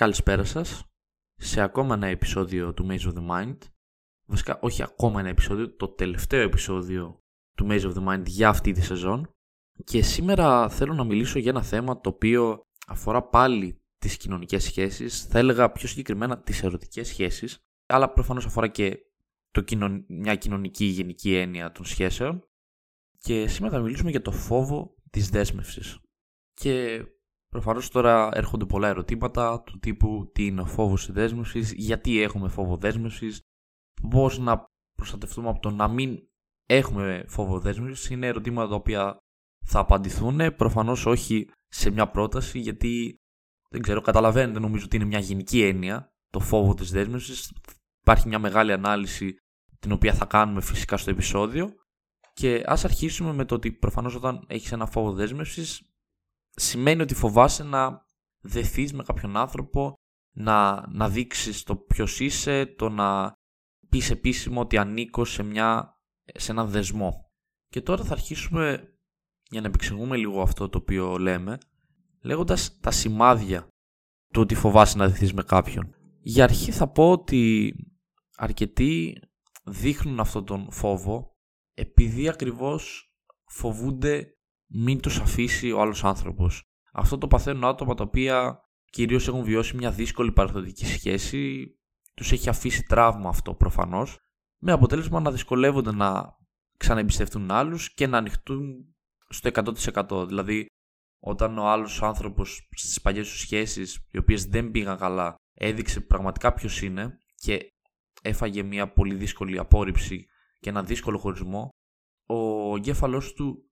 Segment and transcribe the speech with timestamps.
[0.00, 0.84] Καλησπέρα σας
[1.34, 3.58] σε ακόμα ένα επεισόδιο του Maze of the Mind.
[4.28, 7.22] Βασικά όχι ακόμα ένα επεισόδιο, το τελευταίο επεισόδιο
[7.54, 9.30] του Maze of the Mind για αυτή τη σεζόν.
[9.84, 15.24] Και σήμερα θέλω να μιλήσω για ένα θέμα το οποίο αφορά πάλι τις κοινωνικές σχέσεις,
[15.24, 18.98] θα έλεγα πιο συγκεκριμένα τις ερωτικές σχέσεις, αλλά προφανώς αφορά και
[19.50, 19.64] το
[20.08, 22.48] μια κοινωνική γενική έννοια των σχέσεων.
[23.18, 25.98] Και σήμερα θα μιλήσουμε για το φόβο της δέσμευσης.
[26.52, 27.04] Και
[27.56, 32.48] Προφανώς τώρα έρχονται πολλά ερωτήματα του τύπου τι είναι ο φόβος της δέσμευσης, γιατί έχουμε
[32.48, 33.40] φόβο δέσμευσης,
[34.10, 36.18] πώς να προστατευτούμε από το να μην
[36.66, 38.10] έχουμε φόβο δέσμευσης.
[38.10, 39.18] Είναι ερωτήματα τα οποία
[39.66, 40.56] θα απαντηθούν.
[40.56, 43.16] Προφανώς όχι σε μια πρόταση, γιατί
[43.70, 47.52] δεν ξέρω, καταλαβαίνετε νομίζω ότι είναι μια γενική έννοια το φόβο της δέσμευσης.
[48.00, 49.36] Υπάρχει μια μεγάλη ανάλυση
[49.78, 51.74] την οποία θα κάνουμε φυσικά στο επεισόδιο.
[52.32, 55.90] Και ας αρχίσουμε με το ότι προφανώς όταν έχεις ένα φόβο δέσμευσης
[56.56, 58.04] σημαίνει ότι φοβάσαι να
[58.40, 59.94] δεθείς με κάποιον άνθρωπο,
[60.36, 63.32] να, να δείξεις το ποιος είσαι, το να
[63.88, 65.98] πεις επίσημο ότι ανήκω σε, μια,
[66.34, 67.30] σε έναν δεσμό.
[67.68, 68.96] Και τώρα θα αρχίσουμε
[69.50, 71.58] για να επεξηγούμε λίγο αυτό το οποίο λέμε,
[72.22, 73.68] λέγοντας τα σημάδια
[74.32, 75.94] του ότι φοβάσαι να δεθείς με κάποιον.
[76.20, 77.72] Για αρχή θα πω ότι
[78.36, 79.18] αρκετοί
[79.64, 81.30] δείχνουν αυτόν τον φόβο
[81.74, 83.10] επειδή ακριβώς
[83.50, 84.35] φοβούνται
[84.66, 86.62] μην τους αφήσει ο άλλος άνθρωπος.
[86.92, 91.74] Αυτό το παθαίνουν άτομα τα οποία κυρίως έχουν βιώσει μια δύσκολη παραδοτική σχέση,
[92.14, 94.18] τους έχει αφήσει τραύμα αυτό προφανώς,
[94.58, 96.36] με αποτέλεσμα να δυσκολεύονται να
[96.76, 98.94] ξαναεμπιστευτούν άλλους και να ανοιχτούν
[99.28, 100.26] στο 100%.
[100.26, 100.66] Δηλαδή,
[101.18, 106.52] όταν ο άλλος άνθρωπος στις παλιές του σχέσεις, οι οποίες δεν πήγαν καλά, έδειξε πραγματικά
[106.52, 107.72] ποιος είναι και
[108.22, 110.26] έφαγε μια πολύ δύσκολη απόρριψη
[110.60, 111.68] και ένα δύσκολο χωρισμό,
[112.26, 113.65] ο εγκέφαλός του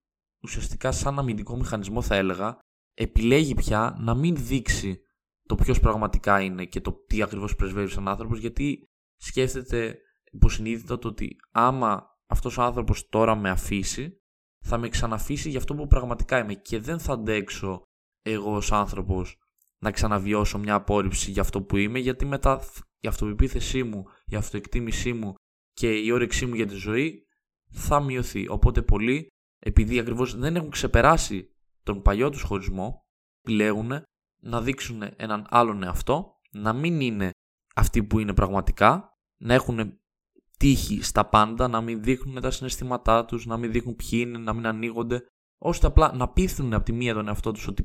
[0.45, 2.59] ουσιαστικά σαν αμυντικό μηχανισμό θα έλεγα,
[2.95, 5.01] επιλέγει πια να μην δείξει
[5.47, 8.85] το ποιος πραγματικά είναι και το τι ακριβώς πρεσβεύει σαν άνθρωπος, γιατί
[9.17, 9.99] σκέφτεται
[10.31, 14.19] υποσυνείδητα το ότι άμα αυτός ο άνθρωπος τώρα με αφήσει,
[14.67, 17.83] θα με ξαναφήσει για αυτό που πραγματικά είμαι και δεν θα αντέξω
[18.23, 19.39] εγώ ως άνθρωπος
[19.79, 22.61] να ξαναβιώσω μια απόρριψη για αυτό που είμαι, γιατί μετά
[23.01, 25.35] η αυτοπεποίθησή μου, η αυτοεκτίμησή μου
[25.73, 27.27] και η όρεξή μου για τη ζωή
[27.71, 28.49] θα μειωθεί.
[28.49, 29.29] Οπότε πολλοί
[29.67, 31.49] επειδή ακριβώς δεν έχουν ξεπεράσει
[31.83, 33.01] τον παλιό τους χωρισμό,
[33.41, 34.03] επιλέγουν
[34.43, 37.31] να δείξουν έναν άλλον εαυτό, να μην είναι
[37.75, 39.09] αυτοί που είναι πραγματικά,
[39.41, 39.99] να έχουν
[40.59, 44.53] τύχη στα πάντα, να μην δείχνουν τα συναισθήματά τους, να μην δείχνουν ποιοι είναι, να
[44.53, 45.27] μην ανοίγονται,
[45.59, 47.83] ώστε απλά να πείθουν από τη μία τον εαυτό τους ότι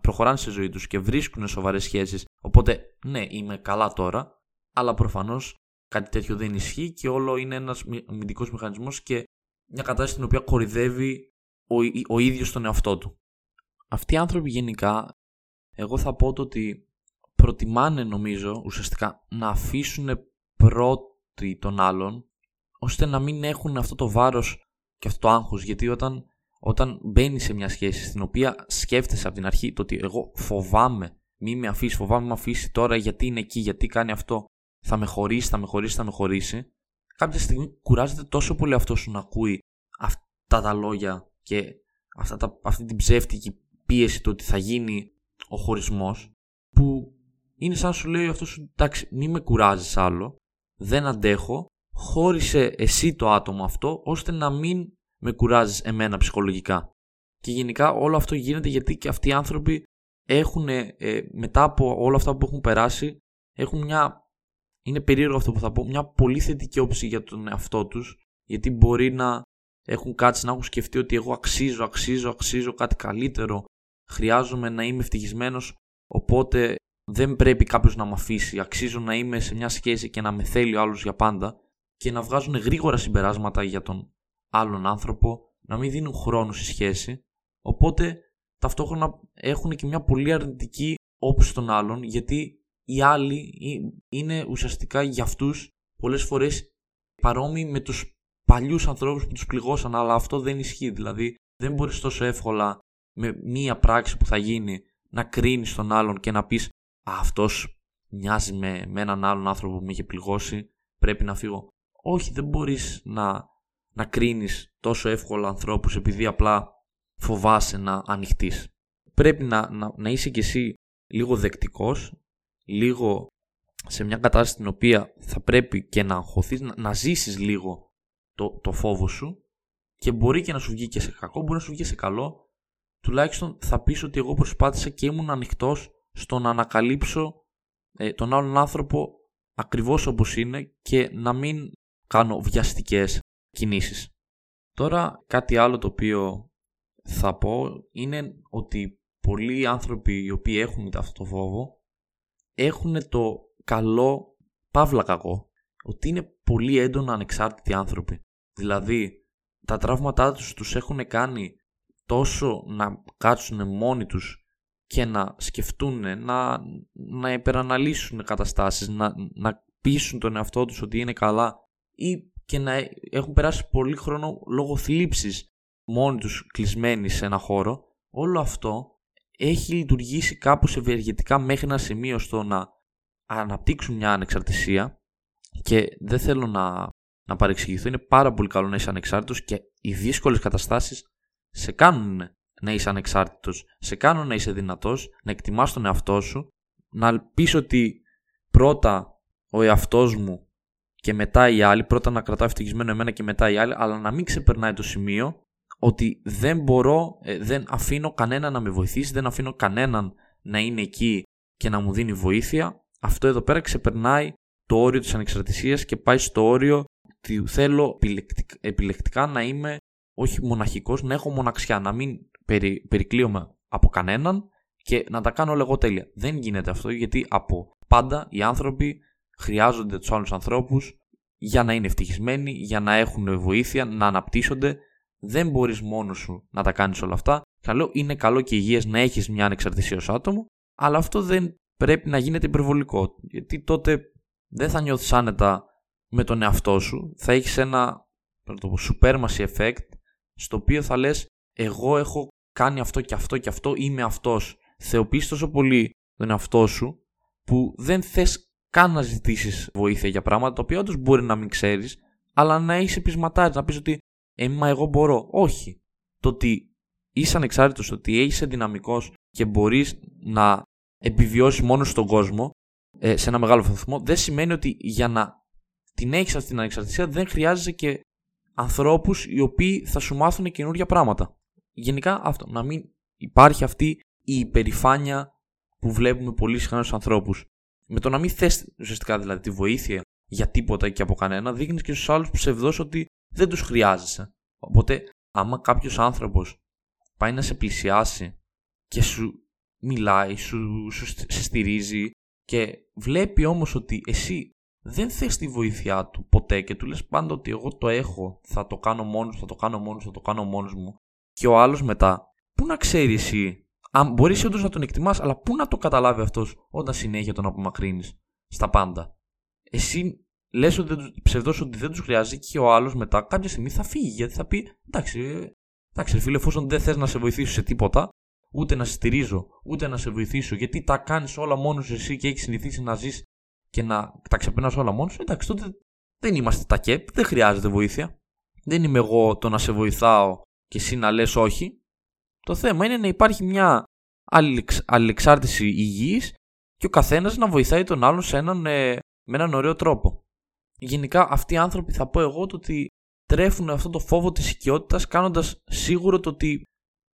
[0.00, 2.24] προχωράνε σε ζωή τους και βρίσκουν σοβαρές σχέσεις.
[2.42, 4.40] Οπότε, ναι, είμαι καλά τώρα,
[4.74, 5.54] αλλά προφανώς
[5.88, 9.24] κάτι τέτοιο δεν ισχύει και όλο είναι ένας αμυντικός μηχανισμός και
[9.72, 11.32] μια κατάσταση στην οποία κορυδεύει
[11.66, 11.76] ο,
[12.08, 13.18] ο ίδιος τον εαυτό του.
[13.88, 15.18] Αυτοί οι άνθρωποι γενικά,
[15.74, 16.88] εγώ θα πω το ότι
[17.34, 20.18] προτιμάνε νομίζω ουσιαστικά να αφήσουν
[20.54, 22.24] πρώτοι τον άλλον
[22.78, 24.62] ώστε να μην έχουν αυτό το βάρος
[24.98, 26.24] και αυτό το άγχος γιατί όταν,
[26.60, 31.16] όταν μπαίνει σε μια σχέση στην οποία σκέφτεσαι από την αρχή το ότι εγώ φοβάμαι
[31.36, 34.44] μη με αφήσεις, φοβάμαι με αφήσεις τώρα γιατί είναι εκεί, γιατί κάνει αυτό
[34.84, 36.71] θα με χωρίσει, θα με χωρίσει, θα με χωρίσει
[37.22, 39.58] κάποια στιγμή κουράζεται τόσο πολύ αυτός σου να ακούει
[39.98, 41.74] αυτά τα λόγια και
[42.16, 45.12] αυτά τα, αυτή την ψεύτικη πίεση το ότι θα γίνει
[45.48, 46.32] ο χωρισμός
[46.70, 47.12] που
[47.54, 50.36] είναι σαν σου λέει αυτός σου εντάξει μη με κουράζεις άλλο
[50.78, 56.90] δεν αντέχω χώρισε εσύ το άτομο αυτό ώστε να μην με κουράζεις εμένα ψυχολογικά
[57.38, 59.82] και γενικά όλο αυτό γίνεται γιατί και αυτοί οι άνθρωποι
[60.28, 60.94] έχουν ε,
[61.32, 63.18] μετά από όλα αυτά που έχουν περάσει
[63.56, 64.21] έχουν μια
[64.82, 68.70] είναι περίεργο αυτό που θα πω, μια πολύ θετική όψη για τον εαυτό τους, γιατί
[68.70, 69.42] μπορεί να
[69.88, 73.64] έχουν κάτσει να έχουν σκεφτεί ότι εγώ αξίζω, αξίζω, αξίζω κάτι καλύτερο,
[74.10, 75.74] χρειάζομαι να είμαι ευτυχισμένος,
[76.06, 76.76] οπότε
[77.10, 80.42] δεν πρέπει κάποιος να με αφήσει, αξίζω να είμαι σε μια σχέση και να με
[80.42, 81.60] θέλει ο άλλος για πάντα
[81.96, 84.12] και να βγάζουν γρήγορα συμπεράσματα για τον
[84.52, 87.24] άλλον άνθρωπο, να μην δίνουν χρόνο στη σχέση,
[87.64, 88.20] οπότε
[88.58, 93.52] ταυτόχρονα έχουν και μια πολύ αρνητική όψη στον άλλον, γιατί οι άλλοι
[94.08, 95.68] είναι ουσιαστικά για αυτούς
[95.98, 96.72] πολλές φορές
[97.22, 98.12] παρόμοιοι με τους
[98.44, 100.90] παλιούς ανθρώπους που τους πληγώσαν, αλλά αυτό δεν ισχύει.
[100.90, 102.78] Δηλαδή δεν μπορείς τόσο εύκολα
[103.16, 106.70] με μία πράξη που θα γίνει να κρίνεις τον άλλον και να πεις
[107.10, 111.68] Α, αυτός μοιάζει με, με έναν άλλον άνθρωπο που με είχε πληγώσει, πρέπει να φύγω.
[112.02, 113.48] Όχι, δεν μπορείς να,
[113.92, 116.70] να κρίνεις τόσο εύκολα ανθρώπους επειδή απλά
[117.20, 118.68] φοβάσαι να ανοιχτείς.
[119.14, 120.74] Πρέπει να, να, να είσαι κι εσύ
[121.06, 122.21] λίγο δεκτικός
[122.64, 123.26] λίγο
[123.86, 127.90] σε μια κατάσταση στην οποία θα πρέπει και να αγχωθείς, να, να ζήσεις λίγο
[128.34, 129.44] το, το φόβο σου
[129.96, 132.50] και μπορεί και να σου βγει και σε κακό, μπορεί να σου βγει σε καλό,
[133.02, 137.44] τουλάχιστον θα πεις ότι εγώ προσπάθησα και ήμουν ανοιχτός στο να ανακαλύψω
[137.98, 139.16] ε, τον άλλον άνθρωπο
[139.54, 141.72] ακριβώς όπως είναι και να μην
[142.06, 143.20] κάνω βιαστικές
[143.50, 144.08] κινήσεις.
[144.72, 146.50] Τώρα κάτι άλλο το οποίο
[147.02, 151.81] θα πω είναι ότι πολλοί άνθρωποι οι οποίοι έχουν αυτό το φόβο
[152.54, 154.36] έχουν το καλό
[154.70, 155.50] παύλα κακό
[155.84, 158.20] ότι είναι πολύ έντονα ανεξάρτητοι άνθρωποι.
[158.54, 159.26] Δηλαδή
[159.66, 161.56] τα τραύματά τους τους έχουν κάνει
[162.06, 164.46] τόσο να κάτσουν μόνοι τους
[164.86, 166.60] και να σκεφτούν, να,
[166.92, 171.56] να υπεραναλύσουν καταστάσεις, να, να πείσουν τον εαυτό τους ότι είναι καλά
[171.94, 172.72] ή και να
[173.10, 175.52] έχουν περάσει πολύ χρόνο λόγω θλίψης
[175.84, 178.91] μόνοι τους κλεισμένοι σε ένα χώρο, όλο αυτό
[179.38, 182.68] έχει λειτουργήσει κάπως ευεργετικά μέχρι ένα σημείο στο να
[183.26, 185.00] αναπτύξουν μια ανεξαρτησία
[185.62, 186.88] και δεν θέλω να,
[187.28, 191.06] να παρεξηγηθώ, είναι πάρα πολύ καλό να είσαι ανεξάρτητος και οι δύσκολες καταστάσεις
[191.50, 192.20] σε κάνουν
[192.60, 196.48] να είσαι ανεξάρτητος, σε κάνουν να είσαι δυνατός, να εκτιμάς τον εαυτό σου,
[196.90, 198.00] να πεις ότι
[198.50, 199.20] πρώτα
[199.50, 200.46] ο εαυτός μου
[200.94, 204.10] και μετά οι άλλοι, πρώτα να κρατάω ευτυχισμένο εμένα και μετά οι άλλοι, αλλά να
[204.10, 205.41] μην ξεπερνάει το σημείο
[205.84, 210.80] ότι δεν μπορώ, ε, δεν αφήνω κανέναν να με βοηθήσει, δεν αφήνω κανέναν να είναι
[210.80, 211.22] εκεί
[211.56, 212.84] και να μου δίνει βοήθεια.
[213.00, 214.32] Αυτό εδώ πέρα ξεπερνάει
[214.64, 216.84] το όριο της ανεξαρτησίας και πάει στο όριο
[217.16, 217.98] ότι θέλω
[218.60, 219.76] επιλεκτικά να είμαι
[220.14, 225.52] όχι μοναχικός, να έχω μοναξιά, να μην περι, περικλείομαι από κανέναν και να τα κάνω
[225.52, 226.06] εγώ τέλεια.
[226.14, 229.00] Δεν γίνεται αυτό γιατί από πάντα οι άνθρωποι
[229.38, 230.96] χρειάζονται τους άλλους ανθρώπους
[231.36, 234.78] για να είναι ευτυχισμένοι, για να έχουν βοήθεια, να αναπτύσσονται.
[235.24, 237.42] Δεν μπορείς μόνος σου να τα κάνεις όλα αυτά.
[237.60, 240.46] Καλό είναι καλό και υγιές να έχεις μια ανεξαρτησία ως άτομο,
[240.78, 243.14] αλλά αυτό δεν πρέπει να γίνεται υπερβολικό.
[243.20, 244.00] Γιατί τότε
[244.48, 245.64] δεν θα νιώθεις άνετα
[246.10, 247.12] με τον εαυτό σου.
[247.16, 248.06] Θα έχεις ένα
[248.60, 249.88] το supermacy effect
[250.34, 251.26] στο οποίο θα λες
[251.56, 254.56] εγώ έχω κάνει αυτό και αυτό και αυτό, είμαι αυτός.
[254.78, 256.98] Θεοποιείς τόσο πολύ τον εαυτό σου
[257.46, 261.48] που δεν θες καν να ζητήσεις βοήθεια για πράγματα τα οποία όντως μπορεί να μην
[261.48, 261.96] ξέρεις,
[262.34, 263.98] αλλά να είσαι πεισματάρι, να πεις ότι
[264.34, 265.28] ε, μα εγώ μπορώ.
[265.30, 265.80] Όχι.
[266.18, 266.70] Το ότι
[267.12, 270.62] είσαι ανεξάρτητος, το ότι είσαι δυναμικό και μπορείς να
[270.98, 272.50] επιβιώσεις μόνος στον κόσμο
[272.98, 275.32] ε, σε ένα μεγάλο βαθμό, δεν σημαίνει ότι για να
[275.94, 278.00] την έχεις αυτή την ανεξαρτησία δεν χρειάζεσαι και
[278.54, 281.36] ανθρώπους οι οποίοι θα σου μάθουν καινούργια πράγματα.
[281.72, 282.46] Γενικά αυτό.
[282.46, 282.82] Να μην
[283.16, 283.86] υπάρχει αυτή
[284.24, 285.30] η υπερηφάνεια
[285.78, 287.44] που βλέπουμε πολύ συχνά στους ανθρώπους
[287.86, 291.82] με το να μην θες ουσιαστικά δηλαδή τη βοήθεια για τίποτα και από κανένα, δείχνεις
[291.82, 294.34] και στους άλλους ψευδό ότι δεν τους χρειάζεσαι.
[294.58, 296.56] Οπότε, άμα κάποιος άνθρωπος
[297.18, 298.38] πάει να σε πλησιάσει
[298.86, 299.32] και σου
[299.82, 302.10] μιλάει, σου, σου σε στηρίζει
[302.44, 304.50] και βλέπει όμως ότι εσύ
[304.84, 308.66] δεν θες τη βοήθειά του ποτέ και του λες πάντα ότι εγώ το έχω, θα
[308.66, 310.96] το κάνω μόνος, θα το κάνω μόνος, θα το κάνω μόνος μου
[311.32, 315.36] και ο άλλος μετά, πού να ξέρει εσύ αν μπορείς όντως να τον εκτιμάς, αλλά
[315.36, 319.16] πού να το καταλάβει αυτός όταν συνέχεια τον απομακρύνεις στα πάντα.
[319.70, 323.82] Εσύ λες ότι ψευδό ότι δεν τους χρειάζεται και ο άλλος μετά κάποια στιγμή θα
[323.82, 325.50] φύγει γιατί θα πει εντάξει, ε,
[325.94, 328.08] εντάξει φίλε, εφόσον δεν θες να σε βοηθήσω σε τίποτα,
[328.52, 332.28] ούτε να σε στηρίζω, ούτε να σε βοηθήσω, γιατί τα κάνεις όλα μόνος εσύ και
[332.28, 333.22] έχεις συνηθίσει να ζεις
[333.68, 335.72] και να τα ξεπερνάς όλα μόνος εντάξει, τότε
[336.18, 338.16] δεν είμαστε τα ΚΕΠ, δεν χρειάζεται βοήθεια.
[338.64, 341.80] Δεν είμαι εγώ το να σε βοηθάω και εσύ να λες όχι.
[342.40, 343.84] Το θέμα είναι να υπάρχει μια
[344.84, 346.34] αλληλεξάρτηση υγιής
[346.76, 348.92] και ο καθένας να βοηθάει τον άλλον σε έναν, ε,
[349.28, 350.21] με έναν ωραίο τρόπο.
[350.84, 352.86] Γενικά αυτοί οι άνθρωποι θα πω εγώ το ότι
[353.26, 356.62] τρέφουν αυτό το φόβο της οικειότητας κάνοντας σίγουρο το ότι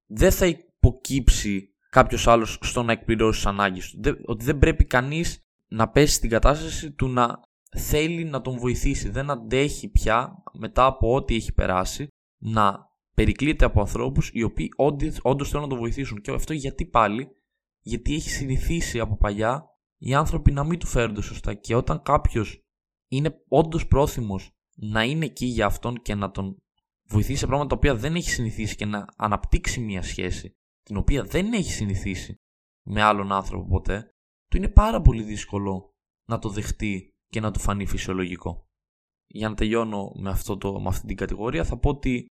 [0.06, 4.00] δεν θα υποκύψει κάποιος άλλος στο να εκπληρώσει τις ανάγκες του.
[4.24, 9.08] Ότι δεν πρέπει κανείς να πέσει στην κατάσταση του να θέλει να τον βοηθήσει.
[9.08, 12.08] Δεν αντέχει πια μετά από ό,τι έχει περάσει
[12.38, 14.68] να περικλείεται από ανθρώπους οι οποίοι
[15.22, 16.20] όντως θέλουν να το βοηθήσουν.
[16.20, 17.28] Και αυτό γιατί πάλι,
[17.80, 19.64] γιατί έχει συνηθίσει από παλιά
[19.98, 21.54] οι άνθρωποι να μην του φέρονται σωστά.
[21.54, 22.62] Και όταν κάποιος
[23.08, 26.62] είναι όντως πρόθυμος να είναι εκεί για αυτόν και να τον
[27.08, 31.24] βοηθήσει σε πράγματα τα οποία δεν έχει συνηθίσει και να αναπτύξει μια σχέση την οποία
[31.24, 32.40] δεν έχει συνηθίσει
[32.82, 34.14] με άλλον άνθρωπο ποτέ,
[34.50, 35.94] του είναι πάρα πολύ δύσκολο
[36.28, 38.66] να το δεχτεί και να του φανεί φυσιολογικό.
[39.26, 42.26] Για να τελειώνω με, αυτό το, με αυτή την κατηγορία θα πω ότι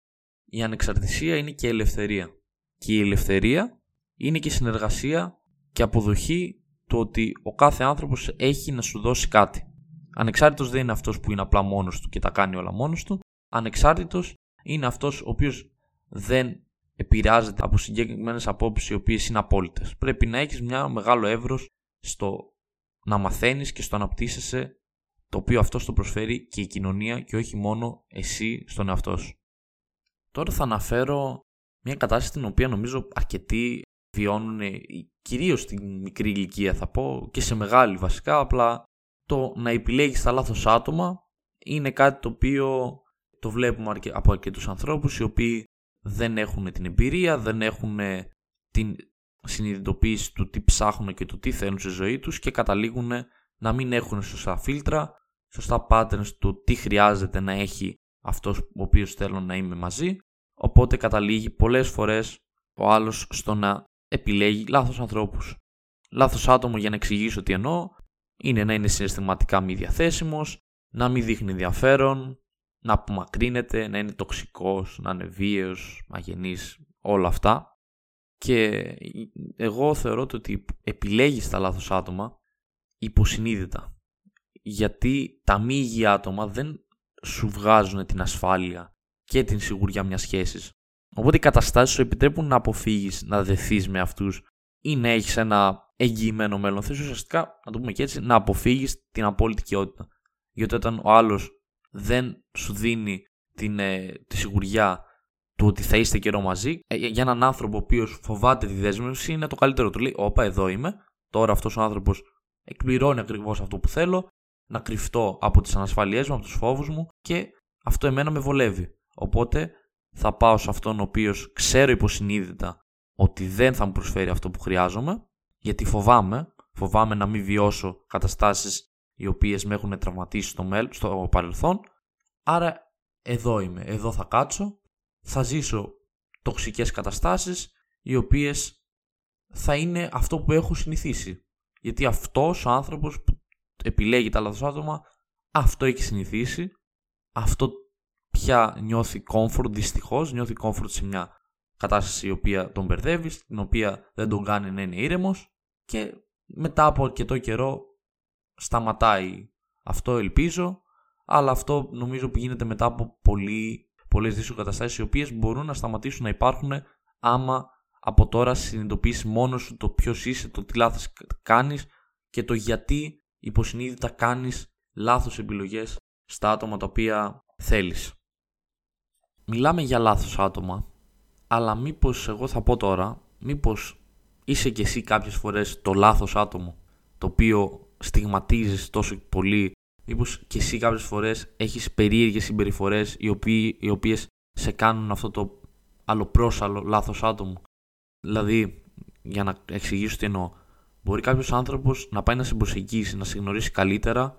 [0.44, 2.30] η ανεξαρτησία είναι και ελευθερία.
[2.78, 3.80] Και η ελευθερία
[4.16, 5.40] είναι και συνεργασία
[5.72, 9.75] και αποδοχή του ότι ο κάθε άνθρωπος έχει να σου δώσει κάτι.
[10.18, 13.18] Ανεξάρτητος δεν είναι αυτός που είναι απλά μόνος του και τα κάνει όλα μόνος του.
[13.48, 15.70] Ανεξάρτητος είναι αυτός ο οποίος
[16.08, 16.60] δεν
[16.96, 19.96] επηρεάζεται από συγκεκριμένες απόψεις οι οποίες είναι απόλυτες.
[19.96, 21.66] Πρέπει να έχεις μια μεγάλο εύρος
[22.00, 22.54] στο
[23.04, 24.80] να μαθαίνεις και στο να αναπτύσσεσαι
[25.28, 29.34] το οποίο αυτό το προσφέρει και η κοινωνία και όχι μόνο εσύ στον εαυτό σου.
[30.30, 31.40] Τώρα θα αναφέρω
[31.84, 33.82] μια κατάσταση την οποία νομίζω αρκετοί
[34.16, 34.60] βιώνουν
[35.22, 38.84] κυρίως στην μικρή ηλικία θα πω και σε μεγάλη βασικά απλά
[39.26, 41.18] το να επιλέγεις τα λάθος άτομα
[41.58, 42.98] είναι κάτι το οποίο
[43.38, 45.64] το βλέπουμε από αρκετούς ανθρώπους οι οποίοι
[46.00, 47.98] δεν έχουν την εμπειρία, δεν έχουν
[48.70, 48.96] την
[49.42, 53.12] συνειδητοποίηση του τι ψάχνουν και του τι θέλουν στη ζωή τους και καταλήγουν
[53.58, 55.12] να μην έχουν σωστά φίλτρα,
[55.52, 60.16] σωστά patterns του τι χρειάζεται να έχει αυτός ο οποίος θέλω να είμαι μαζί
[60.54, 62.38] οπότε καταλήγει πολλές φορές
[62.76, 65.56] ο άλλος στο να επιλέγει λάθος ανθρώπους.
[66.10, 67.88] Λάθος άτομο για να εξηγήσω τι εννοώ
[68.36, 72.38] είναι να είναι συναισθηματικά μη διαθέσιμος, να μην δείχνει ενδιαφέρον,
[72.84, 77.70] να απομακρύνεται, να είναι τοξικός, να είναι βίαιος, αγενής, όλα αυτά.
[78.38, 78.82] Και
[79.56, 82.40] εγώ θεωρώ ότι επιλέγεις τα λάθος άτομα
[82.98, 83.96] υποσυνείδητα.
[84.62, 86.86] Γιατί τα μη υγιή άτομα δεν
[87.22, 90.72] σου βγάζουν την ασφάλεια και την σιγουριά μιας σχέσης.
[91.16, 94.42] Οπότε οι καταστάσεις σου επιτρέπουν να αποφύγεις να δεθείς με αυτούς
[94.80, 96.82] ή να έχεις ένα εγγυημένο μέλλον.
[96.82, 100.08] Θες ουσιαστικά, να το πούμε και έτσι, να αποφύγεις την απόλυτη κοιότητα.
[100.52, 101.50] Γιατί όταν ο άλλος
[101.90, 103.22] δεν σου δίνει
[103.54, 105.04] την, ε, τη σιγουριά
[105.56, 109.32] του ότι θα είστε καιρό μαζί, ε, για έναν άνθρωπο ο οποίος φοβάται τη δέσμευση
[109.32, 109.90] είναι το καλύτερο.
[109.90, 110.94] Του λέει: Όπα, εδώ είμαι.
[111.30, 112.22] Τώρα αυτός ο άνθρωπος
[112.64, 114.28] εκπληρώνει ακριβώς αυτό που θέλω,
[114.68, 117.48] να κρυφτώ από τις ανασφαλιέ μου, από τους φόβους μου και
[117.84, 118.88] αυτό εμένα με βολεύει.
[119.14, 119.70] Οπότε
[120.14, 122.85] θα πάω σε αυτόν ο οποίος ξέρω υποσυνείδητα
[123.16, 125.26] ότι δεν θα μου προσφέρει αυτό που χρειάζομαι,
[125.58, 131.28] γιατί φοβάμαι, φοβάμαι να μην βιώσω καταστάσεις οι οποίες με έχουν τραυματίσει στο, μέλλον, στο
[131.30, 131.80] παρελθόν,
[132.42, 132.80] άρα
[133.22, 134.80] εδώ είμαι, εδώ θα κάτσω,
[135.20, 135.92] θα ζήσω
[136.42, 138.86] τοξικές καταστάσεις οι οποίες
[139.52, 141.46] θα είναι αυτό που έχω συνηθίσει.
[141.80, 143.40] Γιατί αυτός ο άνθρωπος που
[143.84, 145.02] επιλέγει τα λάθος άτομα,
[145.50, 146.70] αυτό έχει συνηθίσει,
[147.32, 147.72] αυτό
[148.30, 151.30] πια νιώθει comfort, δυστυχώς νιώθει comfort σε μια
[151.76, 155.54] κατάσταση η οποία τον μπερδεύεις, την οποία δεν τον κάνει να είναι ήρεμος
[155.84, 156.14] και
[156.44, 157.82] μετά από αρκετό καιρό
[158.54, 159.50] σταματάει.
[159.82, 160.82] Αυτό ελπίζω,
[161.24, 165.74] αλλά αυτό νομίζω που γίνεται μετά από πολύ, πολλές δύσκολες καταστάσεις οι οποίες μπορούν να
[165.74, 166.72] σταματήσουν να υπάρχουν
[167.18, 171.86] άμα από τώρα συνειδητοποιήσει μόνος σου το ποιος είσαι, το τι λάθος κάνεις
[172.30, 178.14] και το γιατί υποσυνείδητα κάνεις λάθος επιλογές στα άτομα τα οποία θέλεις.
[179.44, 180.92] Μιλάμε για λάθος άτομα,
[181.46, 184.00] αλλά μήπως εγώ θα πω τώρα, μήπως
[184.44, 186.76] είσαι κι εσύ κάποιες φορές το λάθος άτομο,
[187.18, 189.72] το οποίο στιγματίζεις τόσο πολύ,
[190.04, 195.30] μήπως κι εσύ κάποιες φορές έχεις περίεργες συμπεριφορές οι, οποίοι, οι οποίες σε κάνουν αυτό
[195.30, 195.60] το
[196.04, 197.62] αλλοπρόσαλο λάθος άτομο.
[198.20, 198.82] Δηλαδή,
[199.22, 200.50] για να εξηγήσω τι εννοώ,
[201.02, 204.36] μπορεί κάποιος άνθρωπος να πάει να σε προσεγγίσει, να σε γνωρίσει καλύτερα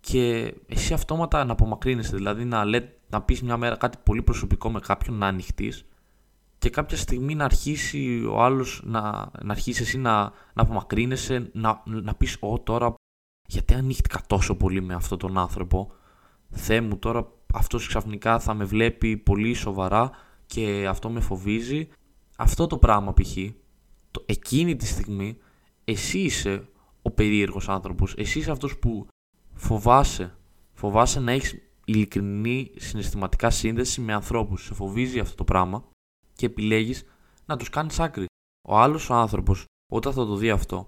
[0.00, 2.16] και εσύ αυτόματα να απομακρύνεσαι.
[2.16, 5.84] Δηλαδή, να, λέ, να πεις μια μέρα κάτι πολύ προσωπικό με κάποιον, να ανοιχτείς
[6.60, 9.00] και κάποια στιγμή να αρχίσει ο άλλος να,
[9.42, 12.94] να αρχίσεις εσύ να, να απομακρύνεσαι, να, να πεις «Ω τώρα
[13.46, 15.92] γιατί ανοίχτηκα τόσο πολύ με αυτόν τον άνθρωπο,
[16.50, 20.10] Θεέ μου τώρα αυτός ξαφνικά θα με βλέπει πολύ σοβαρά
[20.46, 21.88] και αυτό με φοβίζει».
[22.36, 23.36] Αυτό το πράγμα π.χ.
[24.26, 25.36] εκείνη τη στιγμή
[25.84, 26.68] εσύ είσαι
[27.02, 29.06] ο περίεργος άνθρωπος, εσύ είσαι αυτός που
[29.54, 30.36] φοβάσαι,
[30.72, 35.84] φοβάσαι να έχεις ειλικρινή συναισθηματικά σύνδεση με ανθρώπους, σε φοβίζει αυτό το πράγμα;
[36.40, 37.04] Και επιλέγεις
[37.46, 38.26] να τους κάνεις άκρη.
[38.68, 40.86] Ο άλλος ο άνθρωπος, όταν θα το δει αυτό,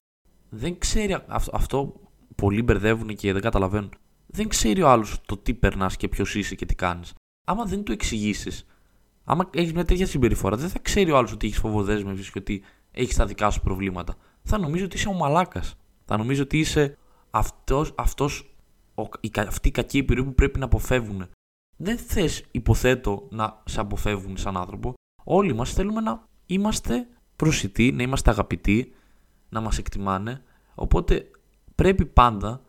[0.48, 1.16] δεν ξέρει.
[1.26, 2.00] Αυτό, αυτό
[2.34, 3.90] πολλοί μπερδεύουν και δεν καταλαβαίνουν.
[4.26, 7.12] Δεν ξέρει ο άλλος το τι περνάς και ποιος είσαι και τι κάνεις.
[7.46, 8.66] Άμα δεν του εξηγήσεις,
[9.24, 12.62] άμα έχεις μια τέτοια συμπεριφορά, δεν θα ξέρει ο άλλος ότι έχεις φοβοδέσμευση και ότι
[12.90, 14.14] έχεις τα δικά σου προβλήματα.
[14.42, 15.74] Θα νομίζει ότι είσαι ο μαλάκας.
[16.04, 16.98] Θα νομίζει ότι είσαι
[17.30, 18.54] αυτός, αυτός,
[18.94, 21.28] ο, η, αυτή η κακή επιρροή που πρέπει να αποφεύγουν.
[21.76, 24.94] Δεν θες, υποθέτω, να σε αποφεύγουν σαν άνθρωπο
[25.24, 28.92] όλοι μας θέλουμε να είμαστε προσιτοί, να είμαστε αγαπητοί,
[29.48, 30.42] να μας εκτιμάνε.
[30.74, 31.30] Οπότε
[31.74, 32.60] πρέπει πάντα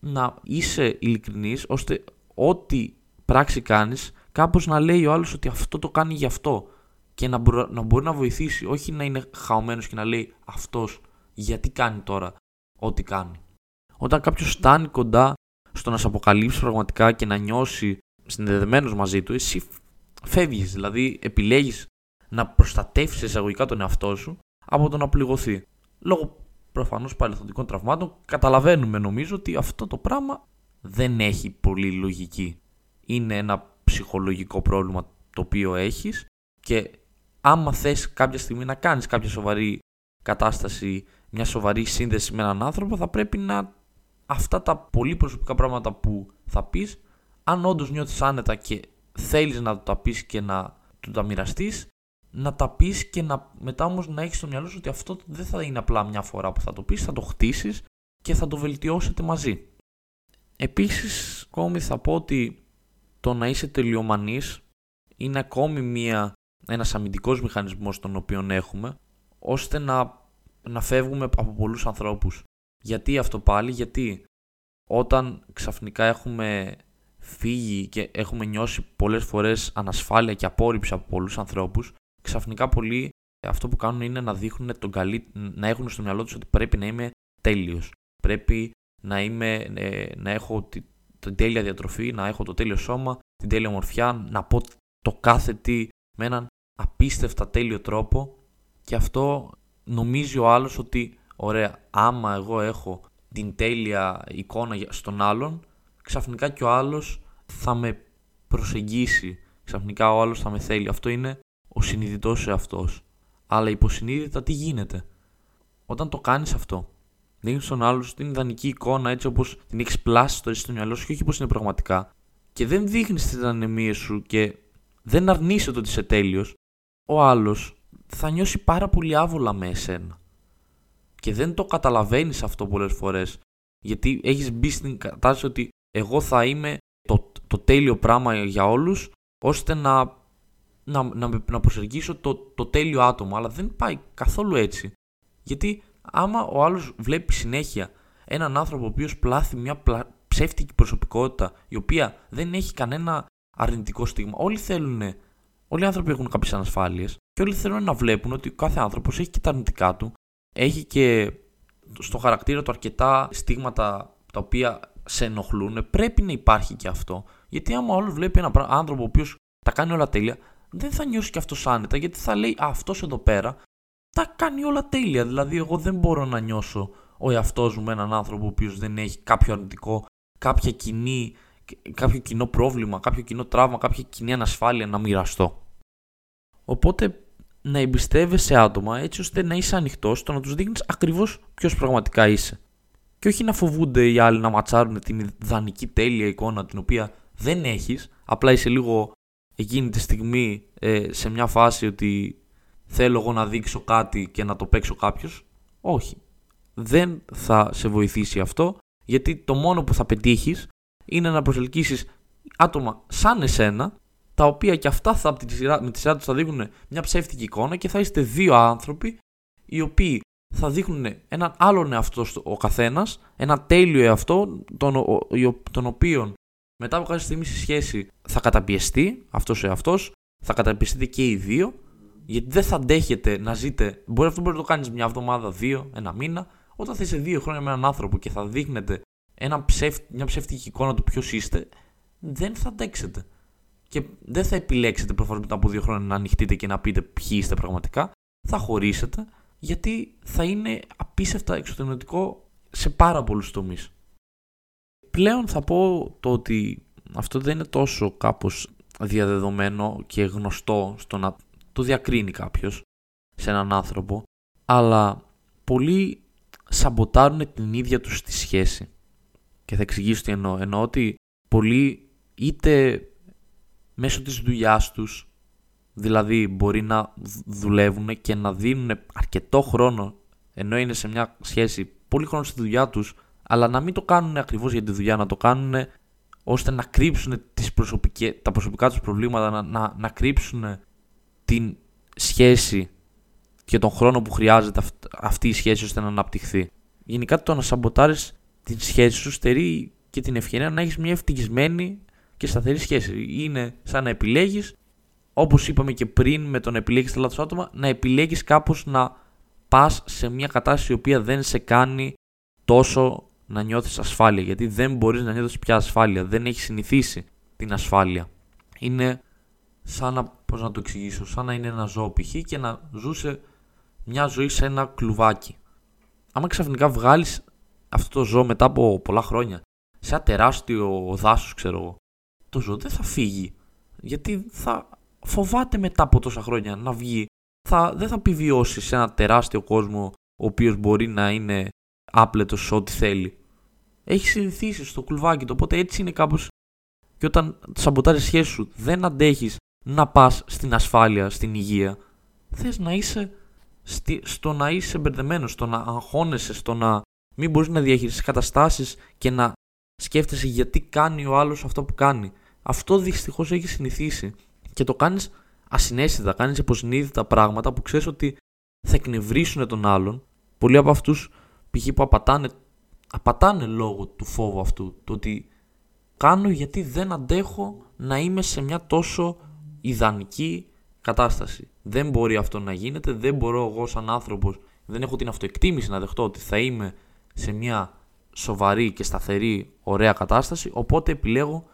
[0.00, 2.04] να είσαι ειλικρινής ώστε
[2.34, 2.92] ό,τι
[3.24, 6.68] πράξη κάνεις κάπως να λέει ο άλλος ότι αυτό το κάνει γι' αυτό
[7.14, 11.00] και να, να μπορεί να βοηθήσει, όχι να είναι χαωμένος και να λέει αυτός
[11.34, 12.34] γιατί κάνει τώρα
[12.78, 13.40] ό,τι κάνει.
[13.96, 15.34] Όταν κάποιος φτάνει κοντά
[15.72, 19.62] στο να σε αποκαλύψει πραγματικά και να νιώσει συνδεδεμένος μαζί του, εσύ
[20.24, 21.86] φεύγεις, δηλαδή επιλέγεις
[22.32, 25.66] να προστατεύσεις εισαγωγικά τον εαυτό σου από το να πληγωθεί.
[25.98, 26.36] Λόγω
[26.72, 30.46] προφανώς παρελθοντικών τραυμάτων, καταλαβαίνουμε νομίζω ότι αυτό το πράγμα
[30.80, 32.60] δεν έχει πολύ λογική.
[33.06, 36.26] Είναι ένα ψυχολογικό πρόβλημα το οποίο έχεις
[36.60, 36.90] και
[37.40, 39.78] άμα θες κάποια στιγμή να κάνεις κάποια σοβαρή
[40.22, 43.74] κατάσταση, μια σοβαρή σύνδεση με έναν άνθρωπο, θα πρέπει να
[44.26, 47.00] αυτά τα πολύ προσωπικά πράγματα που θα πεις,
[47.44, 48.80] αν όντως νιώθεις άνετα και
[49.12, 51.86] θέλεις να τα πεις και να του τα μοιραστείς,
[52.32, 55.46] να τα πεις και να, μετά όμως να έχεις στο μυαλό σου ότι αυτό δεν
[55.46, 57.82] θα είναι απλά μια φορά που θα το πεις, θα το χτίσεις
[58.22, 59.66] και θα το βελτιώσετε μαζί.
[60.56, 62.66] Επίσης, ακόμη θα πω ότι
[63.20, 64.60] το να είσαι τελειομανής
[65.16, 66.32] είναι ακόμη μια,
[66.66, 68.94] ένας αμυντικός μηχανισμός τον οποίο έχουμε
[69.38, 70.20] ώστε να,
[70.62, 72.42] να φεύγουμε από πολλούς ανθρώπους.
[72.84, 74.24] Γιατί αυτό πάλι, γιατί
[74.90, 76.76] όταν ξαφνικά έχουμε
[77.18, 83.10] φύγει και έχουμε νιώσει πολλές φορές ανασφάλεια και απόρριψη από πολλούς ανθρώπους, ξαφνικά πολλοί
[83.46, 86.76] αυτό που κάνουν είναι να δείχνουν τον καλή, να έχουν στο μυαλό τους ότι πρέπει
[86.76, 87.10] να είμαι
[87.40, 87.92] τέλειος.
[88.22, 88.70] Πρέπει
[89.02, 90.68] να, είμαι, ε, να έχω
[91.18, 94.60] την τέλεια διατροφή, να έχω το τέλειο σώμα, την τέλεια μορφιά, να πω
[95.00, 95.88] το κάθε τι
[96.18, 96.46] με έναν
[96.78, 98.36] απίστευτα τέλειο τρόπο
[98.84, 99.50] και αυτό
[99.84, 103.00] νομίζει ο άλλος ότι ωραία, άμα εγώ έχω
[103.34, 105.64] την τέλεια εικόνα στον άλλον,
[106.02, 108.02] ξαφνικά και ο άλλος θα με
[108.48, 110.88] προσεγγίσει, ξαφνικά ο άλλος θα με θέλει.
[110.88, 111.40] Αυτό είναι
[111.74, 113.00] ο συνειδητός αυτός.
[113.46, 115.06] Αλλά υποσυνείδητα τι γίνεται;
[115.86, 116.90] Όταν το κάνεις αυτό,
[117.40, 121.06] δίνεις στον άλλο την ιδανική εικόνα έτσι όπως την έχεις πλάσει στο, στο μυαλό σου
[121.06, 122.10] και όχι όπως είναι πραγματικά,
[122.52, 124.56] και δεν δείχνεις τις ανεμίες σου και
[125.02, 126.54] δεν αρνείσαι το ότι είσαι τέλειος,
[127.08, 127.74] ο άλλος
[128.06, 130.20] θα νιώσει πάρα πολύ άβολα με εσένα.
[131.14, 133.38] Και δεν το καταλαβαίνεις αυτό πολλές φορές.
[133.84, 136.76] Γιατί έχεις μπει στην κατάσταση ότι εγώ θα είμαι
[137.08, 139.10] το, το τέλειο πράγμα για όλους,
[139.44, 140.21] ώστε να,
[140.84, 143.36] να, να, να προσεγγίσω το, το τέλειο άτομο.
[143.36, 144.92] Αλλά δεν πάει καθόλου έτσι.
[145.42, 147.90] Γιατί άμα ο άλλος βλέπει συνέχεια
[148.24, 150.14] έναν άνθρωπο ο οποίος πλάθει μια πλα...
[150.28, 154.32] ψεύτικη προσωπικότητα η οποία δεν έχει κανένα αρνητικό στίγμα.
[154.36, 155.02] Όλοι θέλουν,
[155.68, 159.18] όλοι οι άνθρωποι έχουν κάποιες ανασφάλειες και όλοι θέλουν να βλέπουν ότι ο κάθε άνθρωπος
[159.18, 160.12] έχει και τα αρνητικά του,
[160.54, 161.32] έχει και
[161.98, 165.86] στο χαρακτήρα του αρκετά στίγματα τα οποία σε ενοχλούν.
[165.90, 167.24] Πρέπει να υπάρχει και αυτό.
[167.48, 170.38] Γιατί άμα όλο βλέπει έναν άνθρωπο ο οποίος τα κάνει όλα τέλεια,
[170.72, 173.56] δεν θα νιώσει και αυτός άνετα γιατί θα λέει Αυτός εδώ πέρα
[174.12, 175.26] τα κάνει όλα τέλεια.
[175.26, 178.98] Δηλαδή, εγώ δεν μπορώ να νιώσω ο εαυτός μου με έναν άνθρωπο ο οποίος δεν
[178.98, 180.04] έχει κάποιο αρνητικό,
[180.38, 181.34] κάποια κοινή,
[181.94, 185.62] κάποιο κοινό πρόβλημα, κάποιο κοινό τραύμα, κάποια κοινή ανασφάλεια να μοιραστώ.
[186.64, 187.22] Οπότε
[187.62, 192.28] να εμπιστεύεσαι άτομα έτσι ώστε να είσαι ανοιχτός στο να τους δείχνεις ακριβώς ποιος πραγματικά
[192.28, 192.60] είσαι.
[193.18, 197.64] Και όχι να φοβούνται οι άλλοι να ματσάρουν την ιδανική τέλεια εικόνα την οποία δεν
[197.64, 199.12] έχεις, απλά είσαι λίγο
[199.54, 202.38] εκείνη τη στιγμή ε, σε μια φάση ότι
[202.86, 205.44] θέλω εγώ να δείξω κάτι και να το παίξω κάποιος.
[205.80, 206.16] Όχι.
[206.74, 210.68] Δεν θα σε βοηθήσει αυτό γιατί το μόνο που θα πετύχεις
[211.04, 212.04] είναι να προσελκύσεις
[212.56, 213.94] άτομα σαν εσένα
[214.34, 215.36] τα οποία και αυτά θα,
[215.80, 219.18] με τη σειρά τους θα δείχνουν μια ψεύτικη εικόνα και θα είστε δύο άνθρωποι
[219.66, 220.20] οι οποίοι
[220.54, 225.04] θα δείχνουν έναν άλλον εαυτό ο καθένας, ένα τέλειο εαυτό, τον,
[225.70, 226.32] τον οποίο
[226.82, 230.12] μετά από κάποια στιγμή στη σχέση θα καταπιεστεί αυτός ο εαυτός,
[230.44, 231.74] θα καταπιεστείτε και οι δύο
[232.24, 234.02] γιατί δεν θα αντέχετε να ζείτε.
[234.06, 236.46] Μπορεί αυτό μπορεί να το κάνεις μια εβδομάδα, δύο, ένα μήνα.
[236.76, 239.00] Όταν θα είσαι δύο χρόνια με έναν άνθρωπο και θα δείχνετε
[239.34, 239.64] ένα
[240.08, 241.68] μια ψεύτικη εικόνα του ποιος είστε,
[242.18, 243.26] δεν θα αντέξετε.
[243.88, 247.28] Και δεν θα επιλέξετε προφανώς μετά από δύο χρόνια να ανοιχτείτε και να πείτε ποιοι
[247.30, 248.10] είστε πραγματικά.
[248.48, 249.26] Θα χωρίσετε
[249.58, 253.92] γιατί θα είναι απίστευτα εξωτερικό σε πάρα πολλούς τομείς.
[255.12, 256.82] Πλέον θα πω το ότι
[257.14, 258.68] αυτό δεν είναι τόσο κάπως
[259.00, 261.36] διαδεδομένο και γνωστό στο να
[261.72, 262.82] το διακρίνει κάποιος
[263.34, 264.22] σε έναν άνθρωπο,
[264.64, 265.22] αλλά
[265.64, 266.22] πολλοί
[266.68, 268.88] σαμποτάρουν την ίδια τους τη σχέση.
[269.64, 270.56] Και θα εξηγήσω τι εννοώ.
[270.56, 271.14] Εννοώ ότι
[271.48, 273.02] πολλοί είτε
[273.94, 275.28] μέσω της δουλειάς τους,
[275.94, 277.14] δηλαδή μπορεί να
[277.46, 280.14] δουλεύουν και να δίνουν αρκετό χρόνο,
[280.54, 283.14] ενώ είναι σε μια σχέση, πολύ χρόνο στη δουλειά τους,
[283.52, 285.74] αλλά να μην το κάνουν ακριβώς για τη δουλειά, να το κάνουν
[286.44, 287.72] ώστε να κρύψουν τις
[288.42, 290.64] τα προσωπικά τους προβλήματα, να, να, να κρύψουν
[291.44, 291.76] την
[292.16, 292.90] σχέση
[293.64, 294.80] και τον χρόνο που χρειάζεται
[295.18, 296.70] αυτή η σχέση ώστε να αναπτυχθεί.
[297.04, 301.98] Γενικά το να σαμποτάρεις την σχέση σου στερεί και την ευκαιρία να έχεις μια ευτυχισμένη
[302.36, 303.26] και σταθερή σχέση.
[303.28, 304.74] Είναι σαν να επιλέγεις,
[305.32, 309.16] όπως είπαμε και πριν με το να επιλέγεις τα λάθος άτομα, να επιλέγεις κάπως να
[309.68, 312.14] πας σε μια κατάσταση η οποία δεν σε κάνει
[312.64, 314.42] τόσο να νιώθεις ασφάλεια.
[314.42, 316.24] Γιατί δεν μπορείς να νιώθεις πια ασφάλεια.
[316.24, 317.24] Δεν έχεις συνηθίσει
[317.56, 318.30] την ασφάλεια.
[318.78, 319.22] Είναι
[319.82, 322.34] σαν να, πώς να το εξηγήσω, σαν να είναι ένα ζώο π.χ.
[322.44, 323.40] και να ζούσε
[324.04, 325.56] μια ζωή σε ένα κλουβάκι.
[326.32, 327.44] Άμα ξαφνικά βγάλεις
[327.88, 329.62] αυτό το ζώο μετά από πολλά χρόνια
[329.98, 331.96] σε ένα τεράστιο δάσος, ξέρω εγώ,
[332.48, 333.54] το ζώο δεν θα φύγει.
[334.00, 334.88] Γιατί θα
[335.26, 337.26] φοβάται μετά από τόσα χρόνια να βγει.
[337.68, 341.68] Θα, δεν θα επιβιώσει σε ένα τεράστιο κόσμο ο οποίος μπορεί να είναι
[342.12, 343.36] άπλετος σε ό,τι θέλει.
[344.04, 346.48] Έχει συνηθίσει στο κουλβάκι του, οπότε έτσι είναι κάπως
[347.18, 351.98] και όταν σαμποτάρεις σχέση σου δεν αντέχεις να πας στην ασφάλεια, στην υγεία,
[352.50, 353.32] θες να είσαι
[354.22, 357.02] στο να είσαι μπερδεμένος, στο να αγχώνεσαι, στο να
[357.36, 359.52] μην μπορείς να διαχειριστείς καταστάσεις και να
[360.02, 362.32] σκέφτεσαι γιατί κάνει ο άλλος αυτό που κάνει.
[362.62, 364.34] Αυτό δυστυχώς έχει συνηθίσει
[364.72, 365.30] και το κάνεις
[365.68, 368.36] ασυναίσθητα, κάνεις υποσυνείδητα πράγματα που ξέρεις ότι
[368.88, 370.22] θα εκνευρίσουν τον άλλον.
[370.58, 371.30] Πολλοί από αυτούς
[371.72, 371.88] π.χ.
[371.94, 372.48] που απατάνε,
[373.10, 374.94] απατάνε λόγω του φόβου αυτού.
[375.04, 375.48] Το ότι
[376.16, 379.36] κάνω γιατί δεν αντέχω να είμαι σε μια τόσο
[379.80, 380.66] ιδανική
[381.00, 381.68] κατάσταση.
[381.82, 386.00] Δεν μπορεί αυτό να γίνεται, δεν μπορώ εγώ σαν άνθρωπος, δεν έχω την αυτοεκτίμηση να
[386.00, 386.94] δεχτώ ότι θα είμαι
[387.34, 387.92] σε μια
[388.32, 391.64] σοβαρή και σταθερή ωραία κατάσταση, οπότε επιλέγω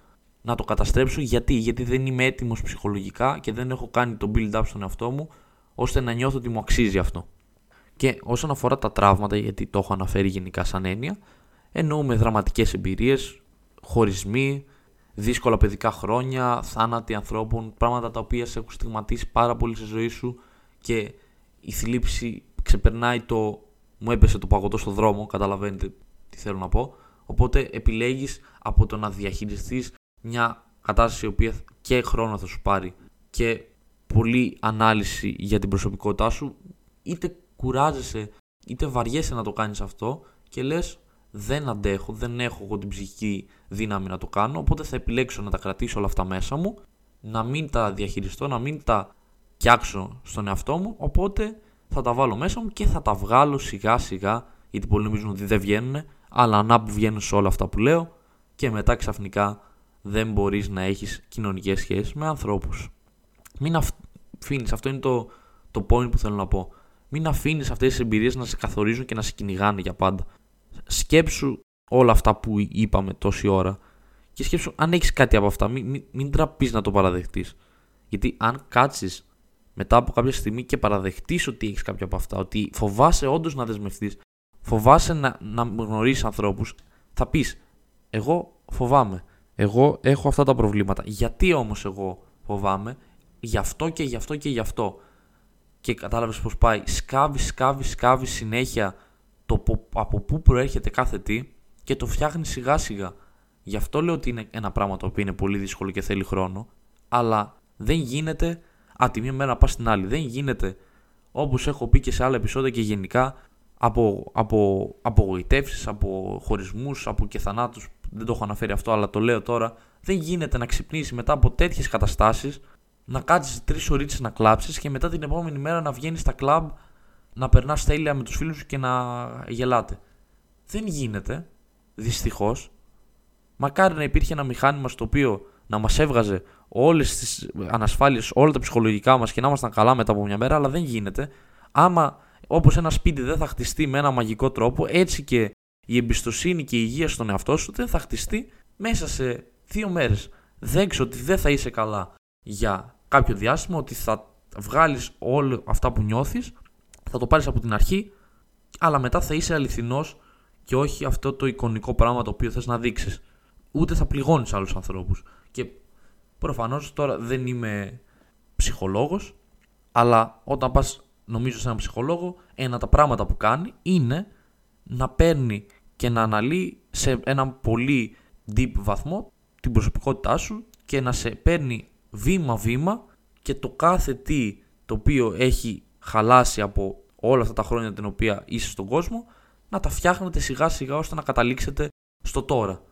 [0.42, 4.54] να το καταστρέψω γιατί, γιατί δεν είμαι έτοιμος ψυχολογικά και δεν έχω κάνει το build
[4.54, 5.28] up στον εαυτό μου
[5.74, 7.26] ώστε να νιώθω ότι μου αξίζει αυτό.
[7.98, 11.18] Και όσον αφορά τα τραύματα, γιατί το έχω αναφέρει γενικά σαν έννοια,
[11.72, 13.40] εννοούμε δραματικές εμπειρίες,
[13.82, 14.64] χωρισμοί,
[15.14, 20.08] δύσκολα παιδικά χρόνια, θάνατοι ανθρώπων, πράγματα τα οποία σε έχουν στιγματίσει πάρα πολύ στη ζωή
[20.08, 20.40] σου
[20.80, 21.12] και
[21.60, 23.62] η θλίψη ξεπερνάει το
[23.98, 25.92] μου έπεσε το παγωτό στο δρόμο, καταλαβαίνετε
[26.28, 26.94] τι θέλω να πω.
[27.26, 32.94] Οπότε επιλέγεις από το να διαχειριστείς μια κατάσταση η οποία και χρόνο θα σου πάρει
[33.30, 33.64] και
[34.06, 36.56] πολλή ανάλυση για την προσωπικότητά σου,
[37.02, 38.30] είτε κουράζεσαι
[38.66, 40.98] είτε βαριέσαι να το κάνεις αυτό και λες
[41.30, 45.50] δεν αντέχω, δεν έχω εγώ την ψυχική δύναμη να το κάνω, οπότε θα επιλέξω να
[45.50, 46.78] τα κρατήσω όλα αυτά μέσα μου,
[47.20, 49.14] να μην τα διαχειριστώ, να μην τα
[49.54, 53.98] φτιάξω στον εαυτό μου, οπότε θα τα βάλω μέσα μου και θα τα βγάλω σιγά
[53.98, 57.78] σιγά, γιατί πολλοί νομίζουν ότι δεν βγαίνουν, αλλά να που βγαίνουν σε όλα αυτά που
[57.78, 58.16] λέω
[58.54, 59.60] και μετά ξαφνικά
[60.02, 62.88] δεν μπορείς να έχεις κοινωνικές σχέσεις με ανθρώπους.
[63.58, 65.30] Μην αφήνεις, αυτό είναι το,
[65.70, 66.72] το point που θέλω να πω.
[67.08, 70.26] Μην αφήνεις αυτές τις εμπειρίες να σε καθορίζουν και να σε κυνηγάνε για πάντα
[70.86, 73.78] σκέψου όλα αυτά που είπαμε τόση ώρα
[74.32, 75.68] και σκέψου αν έχεις κάτι από αυτά.
[75.68, 77.56] Μην, μην, μην τραπείς να το παραδεχτείς.
[78.08, 79.26] Γιατί αν κάτσεις
[79.74, 83.64] μετά από κάποια στιγμή και παραδεχτείς ότι έχεις κάποια από αυτά, ότι φοβάσαι όντως να
[83.64, 84.16] δεσμευτείς,
[84.60, 86.74] φοβάσαι να, να γνωρίσεις ανθρώπους,
[87.12, 87.60] θα πεις:
[88.10, 89.24] Εγώ φοβάμαι.
[89.54, 91.02] Εγώ έχω αυτά τα προβλήματα.
[91.06, 92.96] Γιατί όμως εγώ φοβάμαι,
[93.40, 95.00] γι' αυτό και γι' αυτό και γι' αυτό.
[95.80, 96.82] Και κατάλαβες πώ πάει.
[96.84, 98.94] Σκάβει, σκάβει, σκάβει συνέχεια
[99.46, 99.62] το
[99.92, 101.48] από πού προέρχεται κάθε τι
[101.84, 103.12] και το φτιάχνει σιγά σιγά.
[103.62, 106.66] Γι' αυτό λέω ότι είναι ένα πράγμα το οποίο είναι πολύ δύσκολο και θέλει χρόνο,
[107.08, 108.60] αλλά δεν γίνεται
[108.96, 110.06] από τη μία μέρα να πας στην άλλη.
[110.06, 110.76] Δεν γίνεται
[111.32, 113.34] όπως έχω πει και σε άλλα επεισόδια και γενικά
[113.78, 117.88] από, από απογοητεύσεις, από χωρισμούς, από και θανάτους.
[118.10, 119.74] Δεν το έχω αναφέρει αυτό, αλλά το λέω τώρα.
[120.00, 122.60] Δεν γίνεται να ξυπνήσεις μετά από τέτοιες καταστάσεις,
[123.10, 126.68] να κάτσεις τρεις ώρε να κλάψεις και μετά την επόμενη μέρα να βγαίνεις στα κλαμπ
[127.34, 129.98] να περνάς τέλεια με τους φίλους σου και να γελάτε.
[130.66, 131.46] Δεν γίνεται,
[131.94, 132.70] δυστυχώς.
[133.56, 138.58] Μακάρι να υπήρχε ένα μηχάνημα στο οποίο να μας έβγαζε όλες τις ανασφάλειες, όλα τα
[138.58, 141.28] ψυχολογικά μας και να ήμασταν καλά μετά από μια μέρα, αλλά δεν γίνεται.
[141.72, 145.50] Άμα όπως ένα σπίτι δεν θα χτιστεί με ένα μαγικό τρόπο, έτσι και
[145.86, 150.28] η εμπιστοσύνη και η υγεία στον εαυτό σου δεν θα χτιστεί μέσα σε δύο μέρες.
[150.58, 156.02] Δέξω ότι δεν θα είσαι καλά για κάποιο διάστημα, ότι θα βγάλεις όλα αυτά που
[156.02, 156.52] νιώθεις
[157.10, 158.12] θα το πάρεις από την αρχή,
[158.78, 160.16] αλλά μετά θα είσαι αληθινός
[160.64, 163.22] και όχι αυτό το εικονικό πράγμα το οποίο θες να δείξεις.
[163.70, 165.22] Ούτε θα πληγώνεις άλλους ανθρώπους.
[165.50, 165.66] Και
[166.38, 168.00] προφανώς τώρα δεν είμαι
[168.56, 169.36] ψυχολόγος,
[169.92, 174.26] αλλά όταν πας, νομίζω, σε έναν ψυχολόγο, ένα από τα πράγματα που κάνει είναι
[174.82, 175.66] να παίρνει
[175.96, 178.16] και να αναλύει σε έναν πολύ
[178.56, 183.04] deep βαθμό την προσωπικότητά σου και να σε παίρνει βήμα-βήμα
[183.42, 188.42] και το κάθε τι το οποίο έχει χαλάσει από όλα αυτά τα χρόνια την οποία
[188.46, 189.26] είσαι στον κόσμο,
[189.68, 191.88] να τα φτιάχνετε σιγά σιγά ώστε να καταλήξετε
[192.24, 192.82] στο τώρα.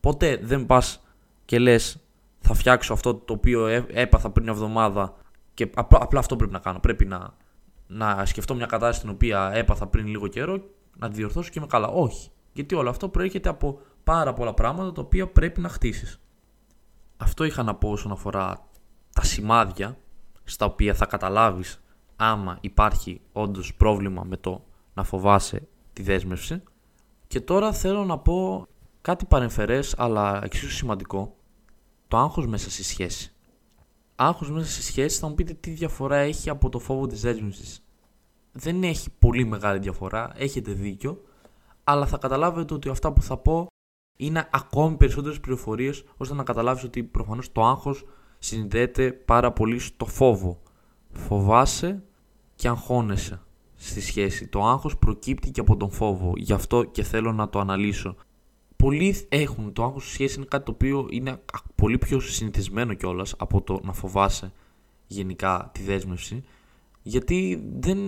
[0.00, 1.02] Ποτέ δεν πας
[1.44, 2.02] και λες
[2.40, 5.14] θα φτιάξω αυτό το οποίο έπαθα πριν μια εβδομάδα
[5.54, 6.78] και απλά, απλά αυτό πρέπει να κάνω.
[6.80, 7.36] Πρέπει να,
[7.86, 10.62] να σκεφτώ μια κατάσταση την οποία έπαθα πριν λίγο καιρό,
[10.96, 11.88] να τη διορθώσω και είμαι καλά.
[11.88, 12.30] Όχι.
[12.52, 16.20] Γιατί όλο αυτό προέρχεται από πάρα πολλά πράγματα τα οποία πρέπει να χτίσεις.
[17.22, 18.68] Αυτό είχα να πω όσον αφορά
[19.12, 19.98] τα σημάδια
[20.44, 21.82] στα οποία θα καταλάβεις
[22.16, 26.62] άμα υπάρχει όντως πρόβλημα με το να φοβάσαι τη δέσμευση.
[27.26, 28.66] Και τώρα θέλω να πω
[29.00, 31.36] κάτι παρεμφερές αλλά εξίσου σημαντικό.
[32.08, 33.32] Το άγχος μέσα στη σχέση.
[34.14, 37.84] Άγχος μέσα στη σχέση θα μου πείτε τι διαφορά έχει από το φόβο της δέσμευσης.
[38.52, 41.22] Δεν έχει πολύ μεγάλη διαφορά, έχετε δίκιο,
[41.84, 43.66] αλλά θα καταλάβετε ότι αυτά που θα πω
[44.16, 48.04] είναι ακόμη περισσότερες πληροφορίες ώστε να καταλάβεις ότι προφανώς το άγχος
[48.38, 50.60] συνδέεται πάρα πολύ στο φόβο.
[51.12, 52.02] Φοβάσαι
[52.54, 53.40] και αγχώνεσαι
[53.74, 54.48] στη σχέση.
[54.48, 56.32] Το άγχος προκύπτει και από τον φόβο.
[56.36, 58.16] Γι' αυτό και θέλω να το αναλύσω.
[58.76, 61.42] Πολλοί έχουν το άγχος στη σχέση είναι κάτι το οποίο είναι
[61.74, 64.52] πολύ πιο συνηθισμένο κιόλας από το να φοβάσαι
[65.06, 66.44] γενικά τη δέσμευση.
[67.02, 67.98] Γιατί δεν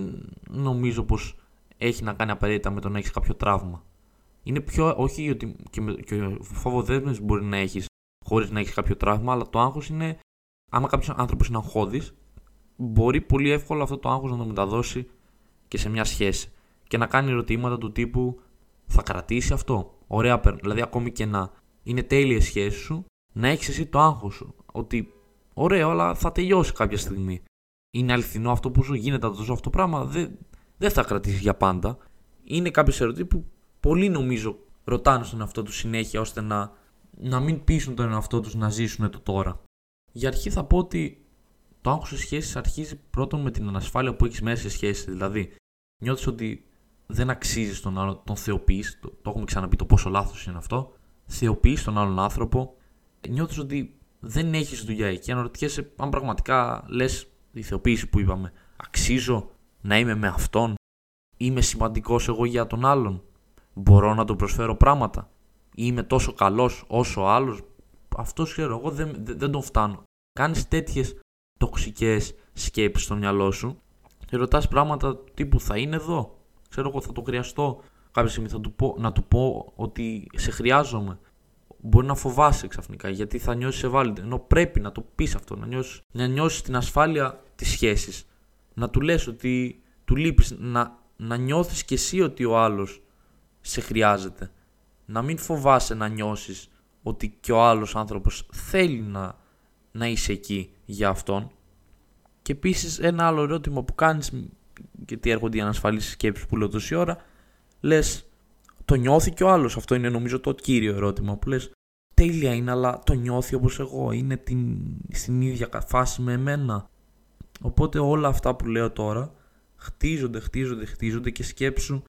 [0.49, 1.35] νομίζω πως
[1.77, 3.83] έχει να κάνει απαραίτητα με το να έχεις κάποιο τραύμα.
[4.45, 7.85] Είναι πιο, όχι ότι και, με, και φόβο δέσμευση μπορεί να έχεις
[8.25, 10.19] χωρίς να έχεις κάποιο τραύμα, αλλά το άγχος είναι,
[10.71, 12.13] άμα κάποιος άνθρωπος είναι αγχώδης,
[12.75, 15.07] μπορεί πολύ εύκολα αυτό το άγχος να το μεταδώσει
[15.67, 16.51] και σε μια σχέση.
[16.87, 18.41] Και να κάνει ερωτήματα του τύπου
[18.85, 21.51] θα κρατήσει αυτό; Ωραία, δηλαδή ακόμη και να
[21.83, 24.55] είναι τέλεια σχέση σου, να έχεις εσύ το άγχος σου.
[24.71, 25.13] Ότι
[25.53, 27.43] ωραία, αλλά θα τελειώσει κάποια στιγμή.
[27.91, 30.37] Είναι αληθινό αυτό που σου γίνεται αυτό το πράγμα; Δεν,
[30.77, 31.97] δεν θα κρατήσεις για πάντα.
[32.43, 33.45] Είναι κάποιες ερωτήσεις που
[33.85, 36.71] πολλοί νομίζω ρωτάνε στον εαυτό τους συνέχεια ώστε να,
[37.17, 39.61] να μην πείσουν τον εαυτό τους να ζήσουν το τώρα.
[40.11, 41.25] Για αρχή θα πω ότι
[41.81, 45.11] το άγχο σε σχέσεις αρχίζει πρώτον με την ανασφάλεια που έχεις μέσα σε σχέση.
[45.11, 45.55] Δηλαδή,
[46.01, 46.65] νιώθεις ότι
[47.05, 48.99] δεν αξίζεις τον άλλο, τον θεοποιείς.
[49.01, 50.93] Το, το έχουμε ξαναπεί το πόσο λάθος είναι αυτό.
[51.25, 52.77] Θεοποιείς τον άλλον άνθρωπο.
[53.29, 55.31] Νιώθεις ότι δεν έχεις δουλειά εκεί.
[55.31, 58.51] Αναρωτιέσαι αν πραγματικά λες η θεοποίηση που είπαμε.
[58.75, 59.49] Αξίζω
[59.81, 60.73] να είμαι με αυτόν.
[61.37, 63.23] Είμαι σημαντικός εγώ για τον άλλον.
[63.75, 65.29] Μπορώ να του προσφέρω πράγματα.
[65.75, 67.61] Είμαι τόσο καλός όσο ο άλλος.
[68.17, 70.03] Αυτός ξέρω εγώ δεν, δεν, δεν τον φτάνω.
[70.39, 71.19] Κάνεις τέτοιες
[71.59, 73.81] τοξικές σκέψεις στο μυαλό σου
[74.25, 76.37] και ρωτάς πράγματα τύπου θα είναι εδώ;
[76.69, 77.81] Ξέρω εγώ θα το χρειαστώ.
[78.11, 81.19] Κάποια στιγμή θα του πω, να του πω ότι σε χρειάζομαι.
[81.77, 84.21] Μπορεί να φοβάσαι ξαφνικά γιατί θα νιώσεις ευάλωτη.
[84.21, 88.27] Ενώ πρέπει να το πεις αυτό, να νιώσεις να νιώσεις την ασφάλεια της σχέσης.
[88.73, 93.01] Να του λες ότι του λείπεις, να, να νιώθεις κι εσύ ότι ο άλλος
[93.67, 94.51] σε χρειάζεται.
[95.05, 96.69] Να μην φοβάσαι να νιώσεις
[97.03, 99.37] ότι και ο άλλος άνθρωπος θέλει να,
[99.91, 101.51] να είσαι εκεί για αυτόν.
[102.41, 104.31] Και επίσης ένα άλλο ερώτημα που κάνεις,
[105.07, 107.17] γιατί έρχονται οι ανασφαλείς σκέψεις που λέω τόση ώρα,
[107.79, 108.29] λες
[108.85, 109.77] το νιώθει και ο άλλος.
[109.77, 111.71] Αυτό είναι νομίζω το κύριο ερώτημα που λες
[112.13, 114.77] τέλεια είναι αλλά το νιώθει όπως εγώ, είναι την,
[115.11, 116.89] στην ίδια φάση με εμένα.
[117.61, 119.33] Οπότε όλα αυτά που λέω τώρα
[119.75, 122.03] χτίζονται, χτίζονται, χτίζονται και σκέψου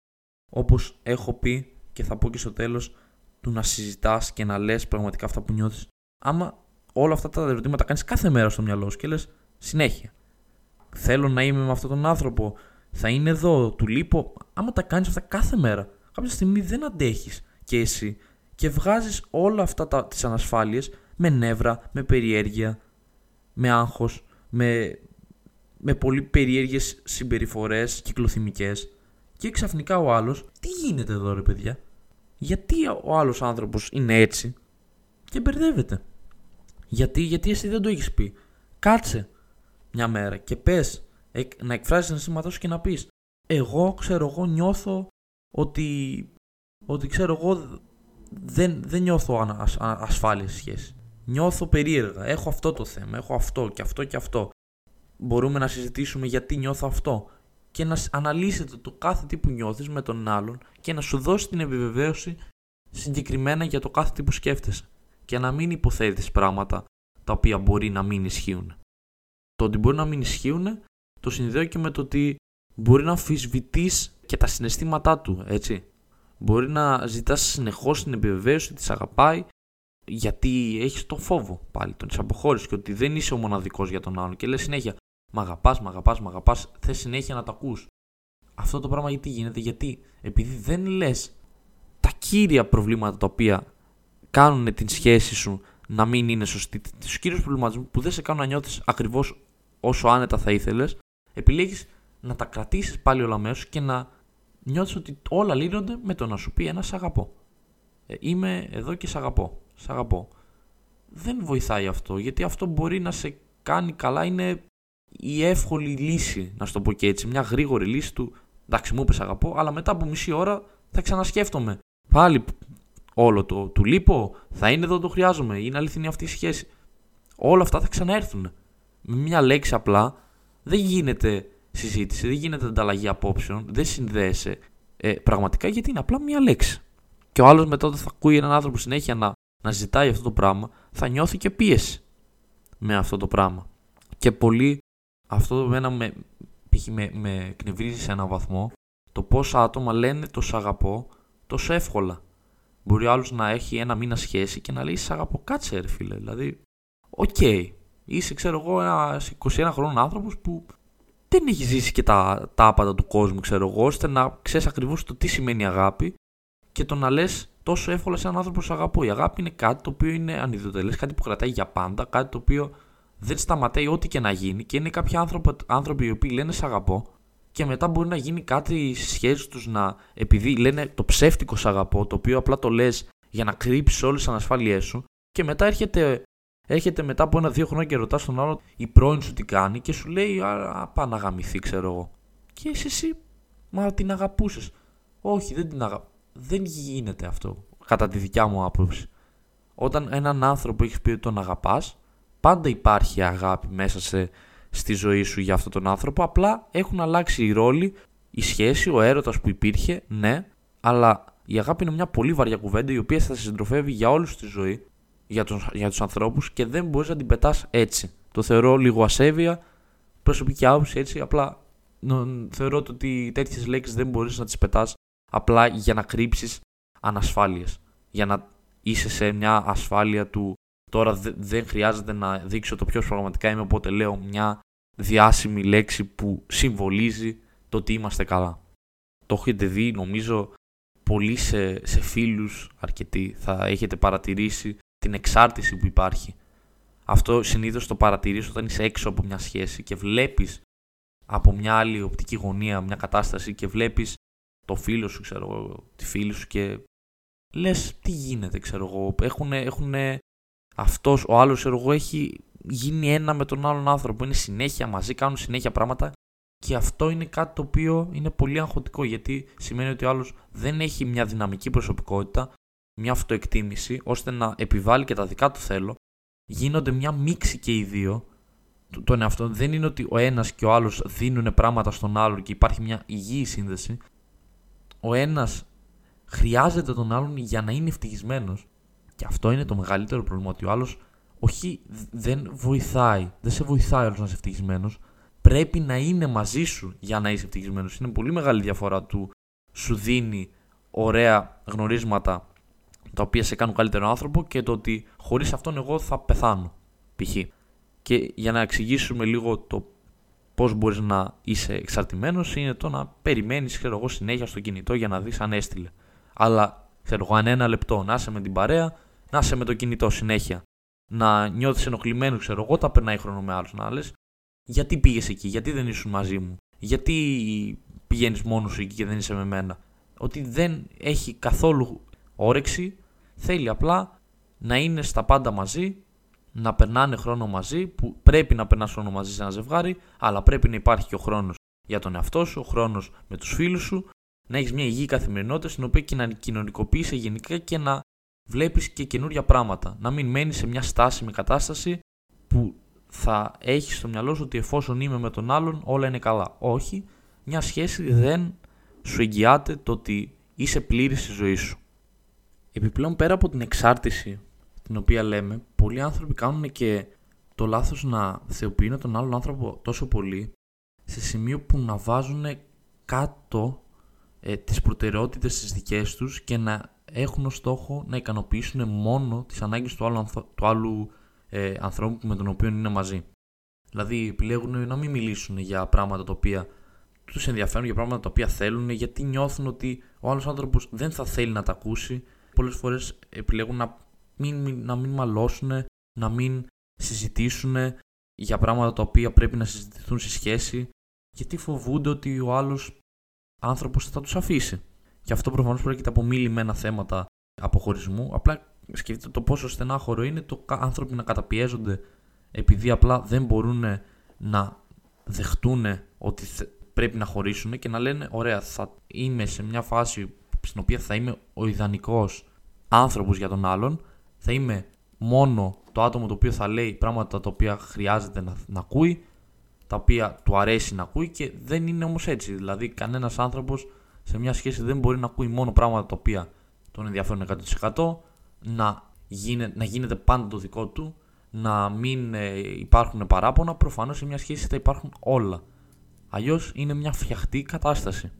[0.50, 2.96] όπως έχω πει και θα πω και στο τέλος
[3.40, 5.88] του να συζητάς και να λες πραγματικά αυτά που νιώθεις.
[6.18, 6.58] Άμα
[6.92, 9.28] όλα αυτά τα ερωτήματα κάνεις κάθε μέρα στο μυαλό σου και λες
[9.58, 10.12] συνέχεια.
[10.96, 12.54] Θέλω να είμαι με αυτόν τον άνθρωπο.
[12.90, 14.32] Θα είναι εδώ, του λείπω.
[14.52, 18.16] Άμα τα κάνεις αυτά κάθε μέρα, κάποια στιγμή δεν αντέχεις και εσύ
[18.54, 22.78] και βγάζεις όλα αυτά τα, τις ανασφάλειες με νεύρα, με περιέργεια,
[23.52, 24.98] με άγχος, με,
[25.78, 28.95] με πολύ περίεργες συμπεριφορές κυκλοθυμικές
[29.36, 31.78] και ξαφνικά ο άλλος, τι γίνεται εδώ ρε παιδιά,
[32.38, 34.54] γιατί ο άλλος άνθρωπος είναι έτσι;
[35.24, 36.02] Και μπερδεύεται.
[36.88, 38.34] Γιατί, γιατί εσύ δεν το έχεις πει;
[38.78, 39.28] Κάτσε
[39.92, 41.04] μια μέρα και πες,
[41.62, 43.08] να εκφράσεις ένα σήματό σου και να πεις
[43.46, 45.08] εγώ ξέρω εγώ νιώθω
[45.54, 46.28] ότι,
[46.86, 47.80] ότι ξέρω εγώ
[48.30, 50.94] δεν, δεν νιώθω ασφάλεια στη σχέση.
[51.24, 52.24] Νιώθω περίεργα.
[52.24, 53.16] Έχω αυτό το θέμα.
[53.16, 54.50] Έχω αυτό και αυτό και αυτό.
[55.16, 57.30] Μπορούμε να συζητήσουμε γιατί νιώθω αυτό.
[57.76, 61.48] Και να αναλύσετε το κάθε τι που νιώθεις με τον άλλον και να σου δώσει
[61.48, 62.36] την επιβεβαίωση
[62.90, 64.88] συγκεκριμένα για το κάθε τι που σκέφτεσαι.
[65.24, 66.84] Και να μην υποθέτεις πράγματα
[67.24, 68.74] τα οποία μπορεί να μην ισχύουν.
[69.54, 70.78] Το ότι μπορεί να μην ισχύουν
[71.20, 72.36] το συνδέω και με το ότι
[72.74, 75.84] μπορεί να αμφισβητείς και τα συναισθήματά του, έτσι.
[76.38, 79.44] Μπορεί να ζητάς συνεχώς την επιβεβαίωση ότι σε αγαπάει
[80.06, 84.00] γιατί έχεις το φόβο πάλι, τον της αποχώρησης και ότι δεν είσαι ο μοναδικός για
[84.00, 84.96] τον άλλον και λες συνέχεια
[85.32, 87.86] Μ' αγαπάς, μ' αγαπάς, μ' αγαπάς, θες συνέχεια να το ακούς.
[88.54, 91.34] Αυτό το πράγμα γιατί γίνεται, γιατί επειδή δεν λες
[92.00, 93.66] τα κύρια προβλήματα τα οποία
[94.30, 98.40] κάνουν την σχέση σου να μην είναι σωστή, τους κύριους προβληματισμούς που δεν σε κάνουν
[98.40, 99.40] να νιώθεις ακριβώς
[99.80, 100.98] όσο άνετα θα ήθελες,
[101.34, 101.88] επιλέγεις
[102.20, 104.08] να τα κρατήσεις πάλι όλα μέσα και να
[104.62, 107.32] νιώθεις ότι όλα λύνονται με το να σου πει ένας σ' αγαπώ.
[108.06, 109.60] Ε, είμαι εδώ και σ' αγαπώ.
[109.74, 110.28] Σ' αγαπώ.
[111.08, 114.62] Δεν βοηθάει αυτό, γιατί αυτό μπορεί να σε κάνει καλά, είναι
[115.18, 117.26] η εύκολη λύση, να σου το πω και έτσι.
[117.26, 118.32] Μια γρήγορη λύση του.
[118.68, 121.78] Εντάξει, μου είπες αγαπώ, αλλά μετά από μισή ώρα θα ξανασκέφτομαι.
[122.08, 122.44] Πάλι
[123.14, 126.66] όλο το του λείπω, θα είναι εδώ το χρειάζομαι, είναι αληθινή αυτή η σχέση.
[127.36, 128.52] Όλα αυτά θα ξαναέρθουν.
[129.02, 130.14] Με μια λέξη απλά
[130.62, 134.58] δεν γίνεται συζήτηση, δεν γίνεται ανταλλαγή απόψεων, δεν συνδέεσαι
[134.96, 136.80] ε, πραγματικά γιατί είναι απλά μια λέξη.
[137.32, 139.32] Και ο άλλος μετά όταν θα ακούει έναν άνθρωπο συνέχεια να,
[139.64, 142.02] να ζητάει αυτό το πράγμα, θα νιώθει και πίεση
[142.78, 143.66] με αυτό το πράγμα.
[144.18, 144.78] Και πολλοί
[145.26, 146.12] αυτό εμένα με,
[146.90, 148.72] με, με εκνευρίζει σε έναν βαθμό
[149.12, 151.08] το πόσα άτομα λένε το σ' αγαπώ
[151.46, 152.20] τόσο εύκολα.
[152.82, 156.16] Μπορεί άλλος να έχει ένα μήνα σχέση και να λέει σ' αγαπώ, κάτσε ρε φίλε.
[156.16, 156.60] Δηλαδή,
[157.10, 157.70] OK, okay.
[158.04, 160.66] είσαι ξέρω εγώ ένας 21χρονος άνθρωπος που
[161.28, 165.04] δεν έχει ζήσει και τα, τα άπατα του κόσμου, ξέρω εγώ, ώστε να ξέρεις ακριβώς
[165.04, 166.14] το τι σημαίνει αγάπη
[166.72, 169.02] και το να λες τόσο εύκολα σε έναν άνθρωπο σ' αγαπώ.
[169.02, 172.38] Η αγάπη είναι κάτι το οποίο είναι ανιδιοτελές, κάτι που κρατάει για πάντα, κάτι το
[172.38, 172.70] οποίο
[173.18, 176.62] δεν σταματάει ό,τι και να γίνει και είναι κάποιοι άνθρωποι, άνθρωποι οι οποίοι λένε Σ'
[176.62, 177.06] αγαπώ
[177.50, 179.96] και μετά μπορεί να γίνει κάτι στις σχέσεις τους να.
[180.14, 184.18] επειδή λένε το ψεύτικο Σ' αγαπώ, το οποίο απλά το λες για να κρύψεις όλες
[184.18, 186.22] τις ανασφάλειές σου και μετά έρχεται,
[186.68, 189.92] έρχεται μετά από ένα-δύο χρόνια και ρωτάς τον άλλο η πρώην σου τι κάνει και
[189.92, 192.10] σου λέει Α, πά να γαμηθεί, ξέρω εγώ.
[192.52, 193.16] Και εσύ, εσύ
[193.70, 194.70] μα την αγαπούσες.
[195.20, 196.08] Όχι, δεν την αγαπώ.
[196.32, 199.08] Δεν γίνεται αυτό, κατά τη δικιά μου άποψη.
[199.74, 201.98] Όταν έναν άνθρωπο έχεις πει ότι τον αγαπάς,
[202.46, 204.30] πάντα υπάρχει αγάπη μέσα σε,
[204.70, 206.22] στη ζωή σου για αυτόν τον άνθρωπο.
[206.22, 207.94] Απλά έχουν αλλάξει οι ρόλοι,
[208.30, 210.46] η σχέση, ο έρωτας που υπήρχε, ναι,
[210.80, 214.26] αλλά η αγάπη είναι μια πολύ βαριά κουβέντα η οποία θα σε συντροφεύει για όλη
[214.26, 214.86] τη ζωή,
[215.26, 218.10] για, τον, για τους ανθρώπους και δεν μπορείς να την πετάς έτσι.
[218.32, 219.60] Το θεωρώ λίγο ασέβεια,
[220.22, 221.20] προσωπική άποψη έτσι.
[221.20, 221.58] Απλά
[222.50, 224.94] θεωρώ ότι τέτοιες λέξεις δεν μπορείς να τις πετάς
[225.32, 226.60] απλά για να κρύψεις
[227.00, 227.78] ανασφάλειες.
[228.10, 228.48] Για να
[228.82, 230.54] είσαι σε μια ασφάλεια του
[230.90, 234.60] τώρα δεν χρειάζεται να δείξω το ποιος πραγματικά είμαι, οπότε λέω μια
[234.96, 238.60] διάσημη λέξη που συμβολίζει το ότι είμαστε καλά.
[239.26, 240.52] Το έχετε δει νομίζω
[241.02, 246.34] πολλοί σε, σε φίλους αρκετοί θα έχετε παρατηρήσει την εξάρτηση που υπάρχει.
[247.04, 250.60] Αυτό συνήθως το παρατηρείς όταν είσαι έξω από μια σχέση και βλέπεις
[251.26, 254.14] από μια άλλη οπτική γωνία μια κατάσταση και βλέπεις
[254.66, 256.80] το φίλο σου, ξέρω εγώ, τη φίλη σου και
[257.54, 259.14] λες τι γίνεται, ξέρω εγώ.
[259.22, 259.94] Έχουν, έχουν
[260.76, 264.24] αυτός, ο άλλος, ξέρω εγώ, έχει γίνει ένα με τον άλλον άνθρωπο.
[264.24, 266.12] Είναι συνέχεια μαζί, κάνουν συνέχεια πράγματα
[266.58, 270.80] και αυτό είναι κάτι το οποίο είναι πολύ αγχωτικό γιατί σημαίνει ότι ο άλλος δεν
[270.80, 272.52] έχει μια δυναμική προσωπικότητα,
[273.00, 275.94] μια αυτοεκτίμηση, ώστε να επιβάλλει και τα δικά του θέλω.
[276.48, 278.26] Γίνονται μια μίξη και οι δύο
[279.04, 279.48] τον εαυτό.
[279.48, 283.02] Δεν είναι ότι ο ένας και ο άλλος δίνουν πράγματα στον άλλο και υπάρχει μια
[283.06, 283.98] υγιή σύνδεση
[285.00, 285.64] ο ένας
[286.24, 288.66] χρειάζεται τον άλλον για να είναι ευτυχισμένος.
[289.16, 290.50] Και αυτό είναι το μεγαλύτερο πρόβλημα.
[290.50, 290.98] Ότι ο άλλος
[291.38, 294.98] όχι δεν βοηθάει, δεν σε βοηθάει όλος να είσαι ευτυχισμένος.
[295.40, 297.96] Πρέπει να είναι μαζί σου για να είσαι ευτυχισμένος.
[297.96, 299.30] Είναι πολύ μεγάλη διαφορά του
[299.72, 300.50] σου δίνει
[300.90, 302.48] ωραία γνωρίσματα
[303.14, 306.74] τα οποία σε κάνουν καλύτερο άνθρωπο και το ότι χωρίς αυτόν εγώ θα πεθάνω.
[307.16, 307.36] Π.χ.
[308.02, 309.86] Και για να εξηγήσουμε λίγο το
[310.54, 315.08] πώς μπορείς να είσαι εξαρτημένος είναι το να περιμένεις, ξέρω εγώ, συνέχεια στο κινητό για
[315.08, 315.88] να δεις αν έστειλε.
[316.32, 318.94] Αλλά, ξέρω εγώ, αν ένα λεπτό να είσαι με την παρέα,
[319.30, 320.62] να είσαι με το κινητό συνέχεια.
[321.10, 323.72] Να νιώθεις ενοχλημένος, ξέρω εγώ, τα περνάει χρόνο με άλλους.
[323.72, 324.00] Να λε,
[324.64, 329.18] γιατί πήγες εκεί, γιατί δεν ήσουν μαζί μου, γιατί πηγαίνεις μόνος σου εκεί και δεν
[329.18, 329.78] είσαι με μένα.
[330.18, 332.00] Ότι δεν έχει καθόλου
[332.36, 332.96] όρεξη,
[333.36, 334.20] θέλει απλά
[334.58, 335.96] να είναι στα πάντα μαζί
[336.52, 340.68] να περνάνε χρόνο μαζί, που πρέπει να περνάς χρόνο μαζί σε ένα ζευγάρι, αλλά πρέπει
[340.68, 344.08] να υπάρχει και ο χρόνος για τον εαυτό σου, ο χρόνος με τους φίλους σου,
[344.48, 348.00] να έχεις μια υγιή καθημερινότητα στην οποία και να κοινωνικοποιήσει γενικά και να
[348.46, 349.96] βλέπεις και καινούρια πράγματα.
[350.00, 351.98] Να μην μένεις σε μια στάσιμη κατάσταση
[352.46, 352.74] που
[353.08, 356.56] θα έχεις στο μυαλό σου ότι εφόσον είμαι με τον άλλον όλα είναι καλά.
[356.58, 357.04] Όχι,
[357.44, 358.54] μια σχέση δεν
[359.02, 361.78] σου εγγυάται το ότι είσαι πλήρης στη ζωή σου.
[362.72, 364.40] Επιπλέον πέρα από την εξάρτηση
[364.82, 367.06] την οποία λέμε, πολλοί άνθρωποι κάνουν και
[367.54, 370.52] το λάθος να θεοποιούν τον άλλον άνθρωπο τόσο πολύ
[371.04, 372.44] σε σημείο που να βάζουν
[373.04, 373.82] κάτω
[374.40, 379.62] ε, τις προτεραιότητες τις δικές τους και να έχουν ως στόχο να ικανοποιήσουν μόνο τις
[379.62, 381.10] ανάγκες του άλλου, του άλλου
[381.48, 383.24] ε, ανθρώπου με τον οποίο είναι μαζί.
[383.90, 386.68] Δηλαδή επιλέγουν να μην μιλήσουν για πράγματα τα οποία
[387.24, 391.24] τους ενδιαφέρουν, για πράγματα τα οποία θέλουν, γιατί νιώθουν ότι ο άλλος άνθρωπος δεν θα
[391.24, 392.24] θέλει να τα ακούσει.
[392.54, 393.96] Πολλές φορές επιλέγουν να
[394.36, 395.72] μην, να μην μαλώσουν,
[396.18, 397.76] να μην συζητήσουν
[398.34, 400.88] για πράγματα τα οποία πρέπει να συζητηθούν στη σχέση,
[401.36, 402.98] γιατί φοβούνται ότι ο άλλος
[403.60, 404.82] άνθρωπος θα τους αφήσει.
[405.26, 407.26] Και αυτό προφανώς πρόκειται από μη λυμμένα θέματα
[407.62, 408.30] αποχωρισμού.
[408.34, 408.60] Απλά
[408.92, 412.00] σκεφτείτε το πόσο στενάχωρο είναι το άνθρωποι να καταπιέζονται
[412.50, 413.84] επειδή απλά δεν μπορούν
[414.36, 414.76] να
[415.24, 415.84] δεχτούν
[416.18, 416.44] ότι
[416.92, 420.34] πρέπει να χωρίσουν και να λένε ωραία θα είμαι σε μια φάση
[420.66, 422.44] στην οποία θα είμαι ο ιδανικός
[422.88, 424.00] άνθρωπος για τον άλλον
[424.36, 424.86] θα είμαι
[425.18, 429.24] μόνο το άτομο το οποίο θα λέει πράγματα τα οποία χρειάζεται να, να ακούει,
[429.86, 432.54] τα οποία του αρέσει να ακούει και δεν είναι όμως έτσι.
[432.54, 433.86] Δηλαδή κανένας άνθρωπος
[434.28, 436.48] σε μια σχέση δεν μπορεί να ακούει μόνο πράγματα τα οποία
[436.90, 437.46] τον ενδιαφέρουν
[437.94, 438.16] 100%
[438.62, 441.14] να, γίνε, να γίνεται πάντα το δικό του,
[441.50, 445.62] να μην ε, υπάρχουν παράπονα, προφανώς σε μια σχέση θα υπάρχουν όλα.
[446.28, 448.32] Αλλιώς είναι μια φτιαχτή κατάσταση.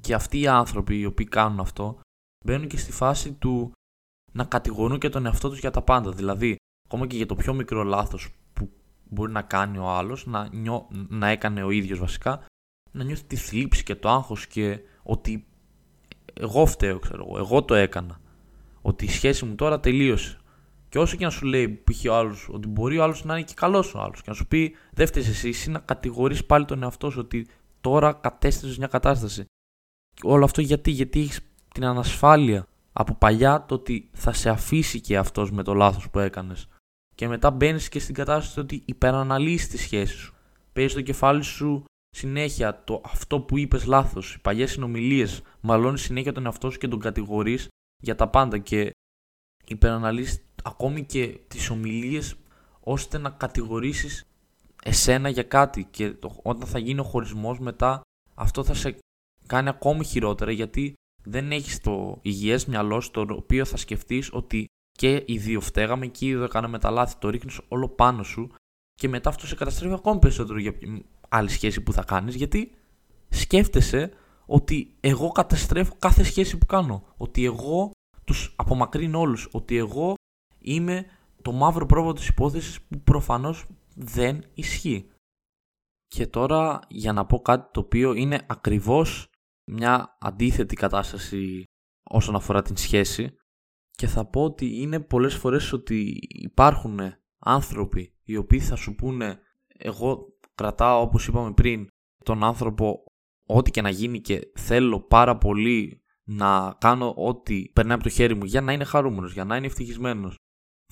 [0.00, 2.00] Και αυτοί οι άνθρωποι οι οποίοι κάνουν αυτό
[2.44, 3.72] μπαίνουν και στη φάση του
[4.32, 6.10] να κατηγορούν και τον εαυτό τους για τα πάντα.
[6.10, 6.56] Δηλαδή,
[6.86, 8.70] ακόμα και για το πιο μικρό λάθος που
[9.04, 10.48] μπορεί να κάνει ο άλλος, να,
[11.08, 12.44] να έκανε ο ίδιος βασικά,
[12.92, 15.46] να νιώθει τη θλίψη και το άγχος και ότι
[16.32, 18.20] εγώ φταίω, ξέρω εγώ, εγώ το έκανα.
[18.82, 20.36] Ότι η σχέση μου τώρα τελείωσε.
[20.88, 22.10] Και όσο και να σου λέει π.χ.
[22.10, 24.46] ο άλλος ότι μπορεί ο άλλος να είναι και καλός ο άλλος και να σου
[24.46, 27.46] πει δεν φταίεις εσύ, εσύ να κατηγορείς πάλι τον εαυτό σου ότι
[27.80, 29.44] τώρα κατέστησε μια κατάσταση.
[30.14, 31.40] Και όλο αυτό γιατί, γιατί έχεις
[31.74, 36.18] την ανασφάλεια από παλιά το ότι θα σε αφήσει και αυτός με το λάθος που
[36.18, 36.68] έκανες.
[37.14, 40.34] Και μετά μπαίνεις και στην κατάσταση ότι υπεραναλύσει τη σχέση σου.
[40.72, 41.84] Παίζει το κεφάλι σου
[42.16, 45.42] συνέχεια το αυτό που είπες λάθος, οι παλιές συνομιλίες.
[45.60, 47.68] Μαλώνεις συνέχεια τον εαυτό σου και τον κατηγορείς
[48.02, 48.58] για τα πάντα.
[48.58, 48.90] Και
[49.66, 52.34] υπεραναλύσεις ακόμη και τις ομιλίες
[52.80, 54.24] ώστε να κατηγορήσεις
[54.82, 55.84] εσένα για κάτι.
[55.84, 58.00] Και όταν θα γίνει ο χωρισμός μετά,
[58.34, 58.98] αυτό θα σε
[59.46, 60.94] κάνει ακόμη χειρότερα γιατί
[61.24, 66.26] δεν έχεις το υγιές μυαλό στο οποίο θα σκεφτείς ότι και οι δύο φταίγαμε και
[66.26, 67.16] οι δύο κάναμε τα λάθη.
[67.18, 68.50] Το ρίχνεις όλο πάνω σου
[68.94, 70.74] και μετά αυτό σε καταστρέφει ακόμη περισσότερο για
[71.32, 72.74] άλλη σχέση που θα κάνεις γιατί
[73.28, 74.12] σκέφτεσαι
[74.46, 77.04] ότι εγώ καταστρέφω κάθε σχέση που κάνω.
[77.16, 77.90] Ότι εγώ
[78.24, 79.48] τους απομακρύνω όλους.
[79.52, 80.14] Ότι εγώ
[80.58, 81.06] είμαι
[81.42, 85.10] το μαύρο πρόβατο της υπόθεσης που προφανώς δεν ισχύει.
[86.06, 89.26] Και τώρα για να πω κάτι το οποίο είναι ακριβώς
[89.70, 91.64] μια αντίθετη κατάσταση
[92.02, 93.36] όσον αφορά την σχέση
[93.90, 97.00] και θα πω ότι είναι πολλές φορές ότι υπάρχουν
[97.38, 101.86] άνθρωποι οι οποίοι θα σου πούνε εγώ κρατάω όπως είπαμε πριν
[102.24, 103.04] τον άνθρωπο
[103.48, 108.34] ό,τι και να γίνει και θέλω πάρα πολύ να κάνω ό,τι περνάει από το χέρι
[108.34, 110.36] μου για να είναι χαρούμενος, για να είναι ευτυχισμένος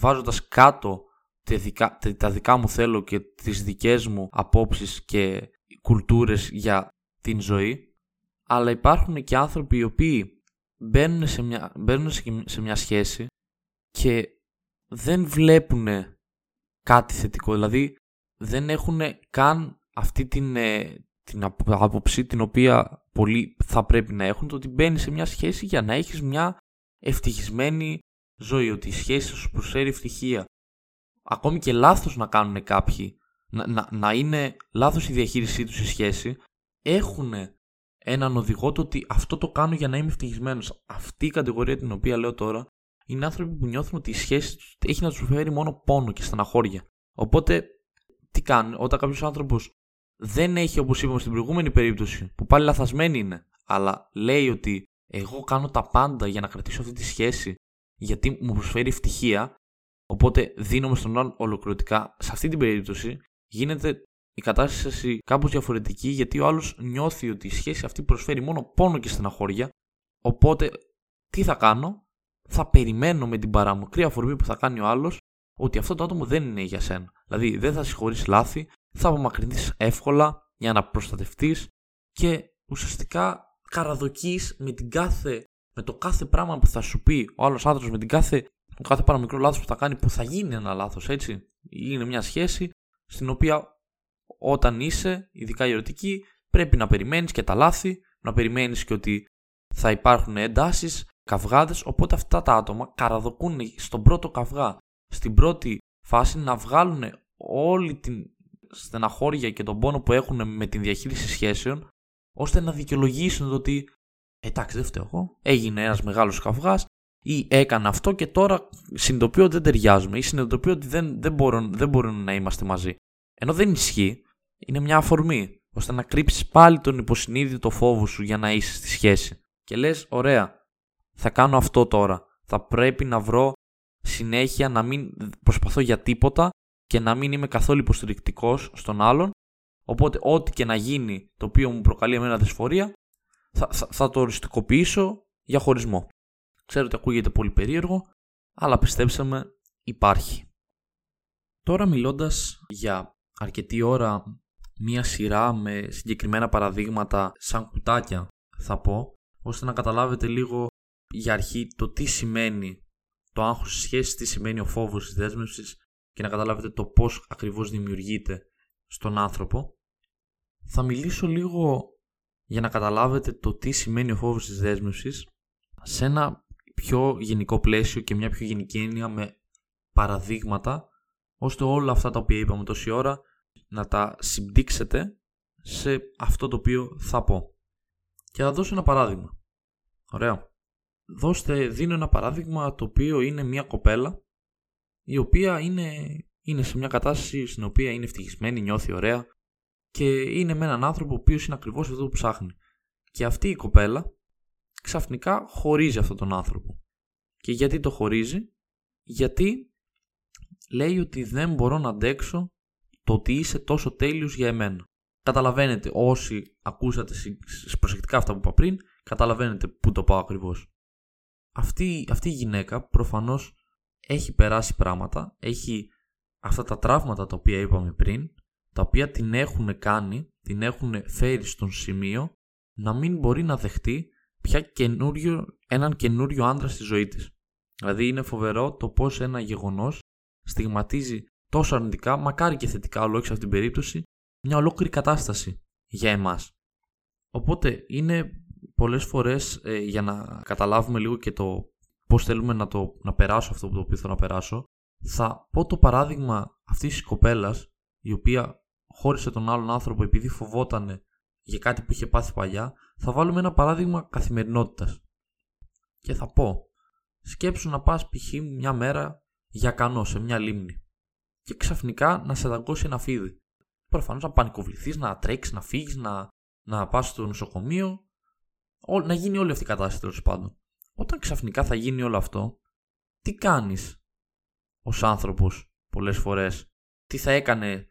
[0.01, 1.05] βάζοντας κάτω
[1.43, 5.51] τα δικά, τα δικά μου θέλω και τις δικές μου απόψεις και
[5.83, 6.89] κουλτούρες για
[7.21, 7.91] την ζωή
[8.53, 10.43] αλλά υπάρχουν και άνθρωποι οι οποίοι
[10.77, 12.11] μπαίνουν σε μια, μπαίνουν
[12.45, 13.27] σε μια σχέση
[13.91, 14.29] και
[14.89, 15.87] δεν βλέπουν
[16.83, 17.53] κάτι θετικό.
[17.53, 17.97] Δηλαδή
[18.43, 24.49] δεν έχουν καν αυτή την, ε, την άποψη την οποία πολλοί θα πρέπει να έχουν
[24.49, 26.57] το ότι μπαίνει σε μια σχέση για να έχεις μια
[26.99, 27.99] ευτυχισμένη
[28.37, 28.71] ζωή.
[28.71, 30.45] Ότι η σχέση σου προσφέρει ευτυχία.
[31.23, 33.17] Ακόμη και λάθος να κάνουν κάποιοι,
[33.51, 36.37] να, να, να είναι λάθος η διαχείρισή τους στη σχέση,
[36.83, 37.33] έχουν
[37.99, 40.83] έναν οδηγό το ότι αυτό το κάνω για να είμαι ευτυχισμένος.
[40.87, 42.67] Αυτή η κατηγορία την οποία λέω τώρα
[43.07, 46.23] είναι άνθρωποι που νιώθουν ότι η σχέση τους έχει να τους φέρει μόνο πόνο και
[46.23, 46.85] στεναχώρια.
[47.17, 47.67] Οπότε,
[48.31, 49.71] τι κάνουν, όταν κάποιος άνθρωπος
[50.17, 55.41] δεν έχει, όπως είπαμε στην προηγούμενη περίπτωση, που πάλι λαθασμένη είναι, αλλά λέει ότι εγώ
[55.41, 57.55] κάνω τα πάντα για να κρατήσω αυτή τη σχέση,
[57.97, 59.55] γιατί μου προσφέρει ευτυχία,
[60.07, 62.17] οπότε δίνομαι στον άλλον ολοκληρωτικά.
[62.19, 64.03] Σε αυτή την περίπτωση γίνεται
[64.35, 68.99] η κατάσταση κάπως διαφορετική γιατί ο άλλος νιώθει ότι η σχέση αυτή προσφέρει μόνο πόνο
[68.99, 69.69] και στεναχώρια.
[70.23, 70.71] Οπότε,
[71.33, 72.07] τι θα κάνω,
[72.49, 75.19] θα περιμένω με την παραμικρή αφορμή που θα κάνει ο άλλος
[75.55, 77.13] ότι αυτό το άτομο δεν είναι για σένα.
[77.27, 81.69] Δηλαδή, δεν θα συγχωρήσει λάθη, θα απομακρυνθείς εύκολα για να προστατευτείς
[82.13, 84.75] και ουσιαστικά καραδοκείς με,
[85.75, 88.47] με το κάθε πράγμα που θα σου πει ο άλλος άνθρωπος, με την κάθε,
[88.77, 91.43] το κάθε παραμικρό λάθος που θα κάνει, που θα γίνει ένα λάθος, έτσι.
[91.69, 92.71] Είναι μια σχέση
[93.07, 93.81] στην οποία
[94.39, 99.27] όταν είσαι, ειδικά η ερωτική, πρέπει να περιμένεις και τα λάθη, να περιμένεις και ότι
[99.75, 104.77] θα υπάρχουν εντάσεις, καυγάδες, οπότε αυτά τα άτομα καραδοκούν στον πρώτο καυγά,
[105.11, 107.05] στην πρώτη φάση να βγάλουν
[107.37, 108.31] όλη την
[108.71, 111.89] στεναχώρια και τον πόνο που έχουν με την διαχείριση σχέσεων,
[112.37, 113.89] ώστε να δικαιολογήσουν το ότι
[114.41, 116.85] εντάξει δεν φταίω εγώ, έγινε ένας μεγάλος καυγάς
[117.23, 121.73] ή έκανα αυτό και τώρα συνειδητοποιώ ότι δεν ταιριάζουμε ή συνειδητοποιώ ότι δεν, δεν, μπορούν,
[121.73, 122.95] δεν μπορούν να είμαστε μαζί.
[123.35, 124.23] Ενώ δεν ισχύει,
[124.59, 128.89] είναι μια αφορμή, ώστε να κρύψεις πάλι τον υποσυνείδητο φόβο σου για να είσαι στη
[128.89, 129.41] σχέση.
[129.65, 130.67] Και λες, ωραία,
[131.17, 132.25] θα κάνω αυτό τώρα.
[132.45, 133.53] Θα πρέπει να βρω
[134.03, 136.51] συνέχεια να μην προσπαθώ για τίποτα
[136.87, 139.31] και να μην είμαι καθόλου υποστηρικτικός στον άλλον.
[139.85, 142.93] Οπότε, ό,τι και να γίνει το οποίο μου προκαλεί εμένα δυσφορία,
[143.53, 146.09] θα, θα, θα το οριστικοποιήσω για χωρισμό.
[146.67, 148.07] Ξέρω ότι ακούγεται πολύ περίεργο,
[148.55, 149.45] αλλά πιστέψτε με,
[149.83, 150.45] υπάρχει.
[151.63, 154.25] Τώρα μιλώντας για αρκετή ώρα
[154.81, 158.29] μία σειρά με συγκεκριμένα παραδείγματα σαν κουτάκια
[158.59, 160.67] θα πω, ώστε να καταλάβετε λίγο
[161.15, 162.83] για αρχή το τι σημαίνει
[163.33, 165.77] το άγχος της σχέσης, τι σημαίνει ο φόβος της δέσμευσης
[166.13, 168.43] και να καταλάβετε το πώς ακριβώς δημιουργείται
[168.87, 169.79] στον άνθρωπο.
[170.67, 171.89] Θα μιλήσω λίγο
[172.45, 175.27] για να καταλάβετε το τι σημαίνει ο φόβος της δέσμευσης
[175.83, 179.41] σε ένα πιο γενικό πλαίσιο και μια πιο γενική έννοια με
[179.93, 180.89] παραδείγματα
[181.37, 183.21] ώστε όλα αυτά τα οποία είπαμε τόση ώρα
[183.69, 185.19] να τα συμπτύξετε
[185.63, 187.55] σε αυτό το οποίο θα πω.
[188.33, 189.39] Και θα δώσω ένα παράδειγμα.
[190.11, 190.50] Ωραία.
[191.17, 194.23] Δώστε, δίνω ένα παράδειγμα το οποίο είναι μια κοπέλα
[195.03, 195.93] η οποία είναι,
[196.41, 199.27] είναι σε μια κατάσταση στην οποία είναι ευτυχισμένη, νιώθει ωραία
[199.91, 202.51] και είναι με έναν άνθρωπο ο οποίος είναι ακριβώς αυτό που ψάχνει.
[203.11, 204.13] Και αυτή η κοπέλα
[204.83, 206.81] ξαφνικά χωρίζει αυτόν τον άνθρωπο.
[207.37, 208.39] Και γιατί το χωρίζει;
[209.03, 209.73] Γιατί
[210.71, 212.53] λέει ότι δεν μπορώ να αντέξω
[213.05, 214.89] το ότι είσαι τόσο τέλειος για εμένα.
[215.23, 217.15] Καταλαβαίνετε όσοι ακούσατε
[217.81, 220.73] προσεκτικά αυτά που είπα πριν, καταλαβαίνετε πού το πάω ακριβώς.
[221.53, 223.55] Αυτή, αυτή η γυναίκα προφανώς
[224.07, 225.89] έχει περάσει πράγματα, έχει
[226.41, 228.31] αυτά τα τραύματα τα οποία είπαμε πριν,
[228.73, 232.35] τα οποία την έχουν κάνει, την έχουν φέρει στον σημείο
[232.77, 234.09] να μην μπορεί να δεχτεί
[234.41, 237.31] πια καινούριο, έναν καινούριο άντρα στη ζωή της.
[237.75, 239.99] Δηλαδή είναι φοβερό το πώς ένα γεγονός
[240.43, 244.03] στιγματίζει τόσο αρνητικά, μακάρι και θετικά, αλλά όχι σε αυτήν την περίπτωση,
[244.47, 246.51] μια ολόκληρη κατάσταση για εμάς.
[247.31, 248.40] Οπότε είναι
[248.75, 251.65] πολλές φορές ε, για να καταλάβουμε λίγο και το
[252.07, 254.65] πώς θέλουμε να, το, να περάσω αυτό που το οποίο θέλω να περάσω,
[255.05, 261.03] θα πω το παράδειγμα αυτής της κοπέλας η οποία χώρισε τον άλλον άνθρωπο επειδή φοβόταν
[261.43, 265.01] για κάτι που είχε πάθει παλιά, θα βάλουμε ένα παράδειγμα καθημερινότητας.
[265.99, 266.65] Και θα πω,
[267.21, 268.33] σκέψου να πας π.χ.
[268.57, 270.83] μια μέρα για κανό σε μια λίμνη
[271.43, 273.39] και ξαφνικά να σε δαγκώσει ένα φίδι.
[273.89, 276.29] Προφανώς να πανικοβληθείς, να τρέξεις, να φύγεις, να,
[276.67, 278.05] να πας στο νοσοκομείο,
[279.05, 280.57] να γίνει όλη αυτή η κατάσταση τέλος πάντων.
[280.95, 282.59] Όταν ξαφνικά θα γίνει όλο αυτό,
[283.21, 284.03] τι κάνεις
[284.83, 286.71] ως άνθρωπος πολλές φορές,
[287.07, 287.89] τι θα έκανε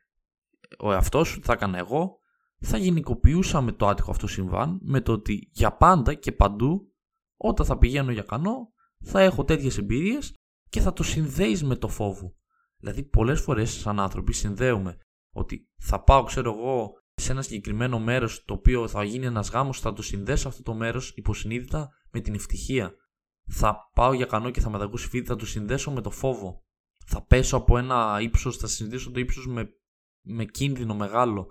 [0.79, 2.19] ο εαυτός σου, τι θα έκανα εγώ,
[2.59, 6.93] θα γενικοποιούσαμε το άτυχο αυτό συμβάν με το ότι για πάντα και παντού
[7.37, 8.73] όταν θα πηγαίνω για κανό
[9.03, 10.33] θα έχω τέτοιες εμπειρίες
[10.69, 12.35] και θα το συνδέεις με το φόβο.
[12.77, 14.97] Δηλαδή πολλές φορές σαν άνθρωποι συνδέουμε
[15.31, 16.93] ότι θα πάω ξέρω εγώ
[17.29, 20.73] σε ένα συγκεκριμένο μέρος το οποίο θα γίνει ένας γάμος θα το συνδέσω αυτό το
[20.73, 22.93] μέρος υποσυνείδητα με την ευτυχία.
[23.51, 26.63] Θα πάω για κανό και θα μετακούσει φίδι θα το συνδέσω με το φόβο.
[27.05, 29.69] Θα πέσω από ένα ύψος, θα συνδέσω το ύψος με,
[30.27, 31.49] με κίνδυνο μεγάλο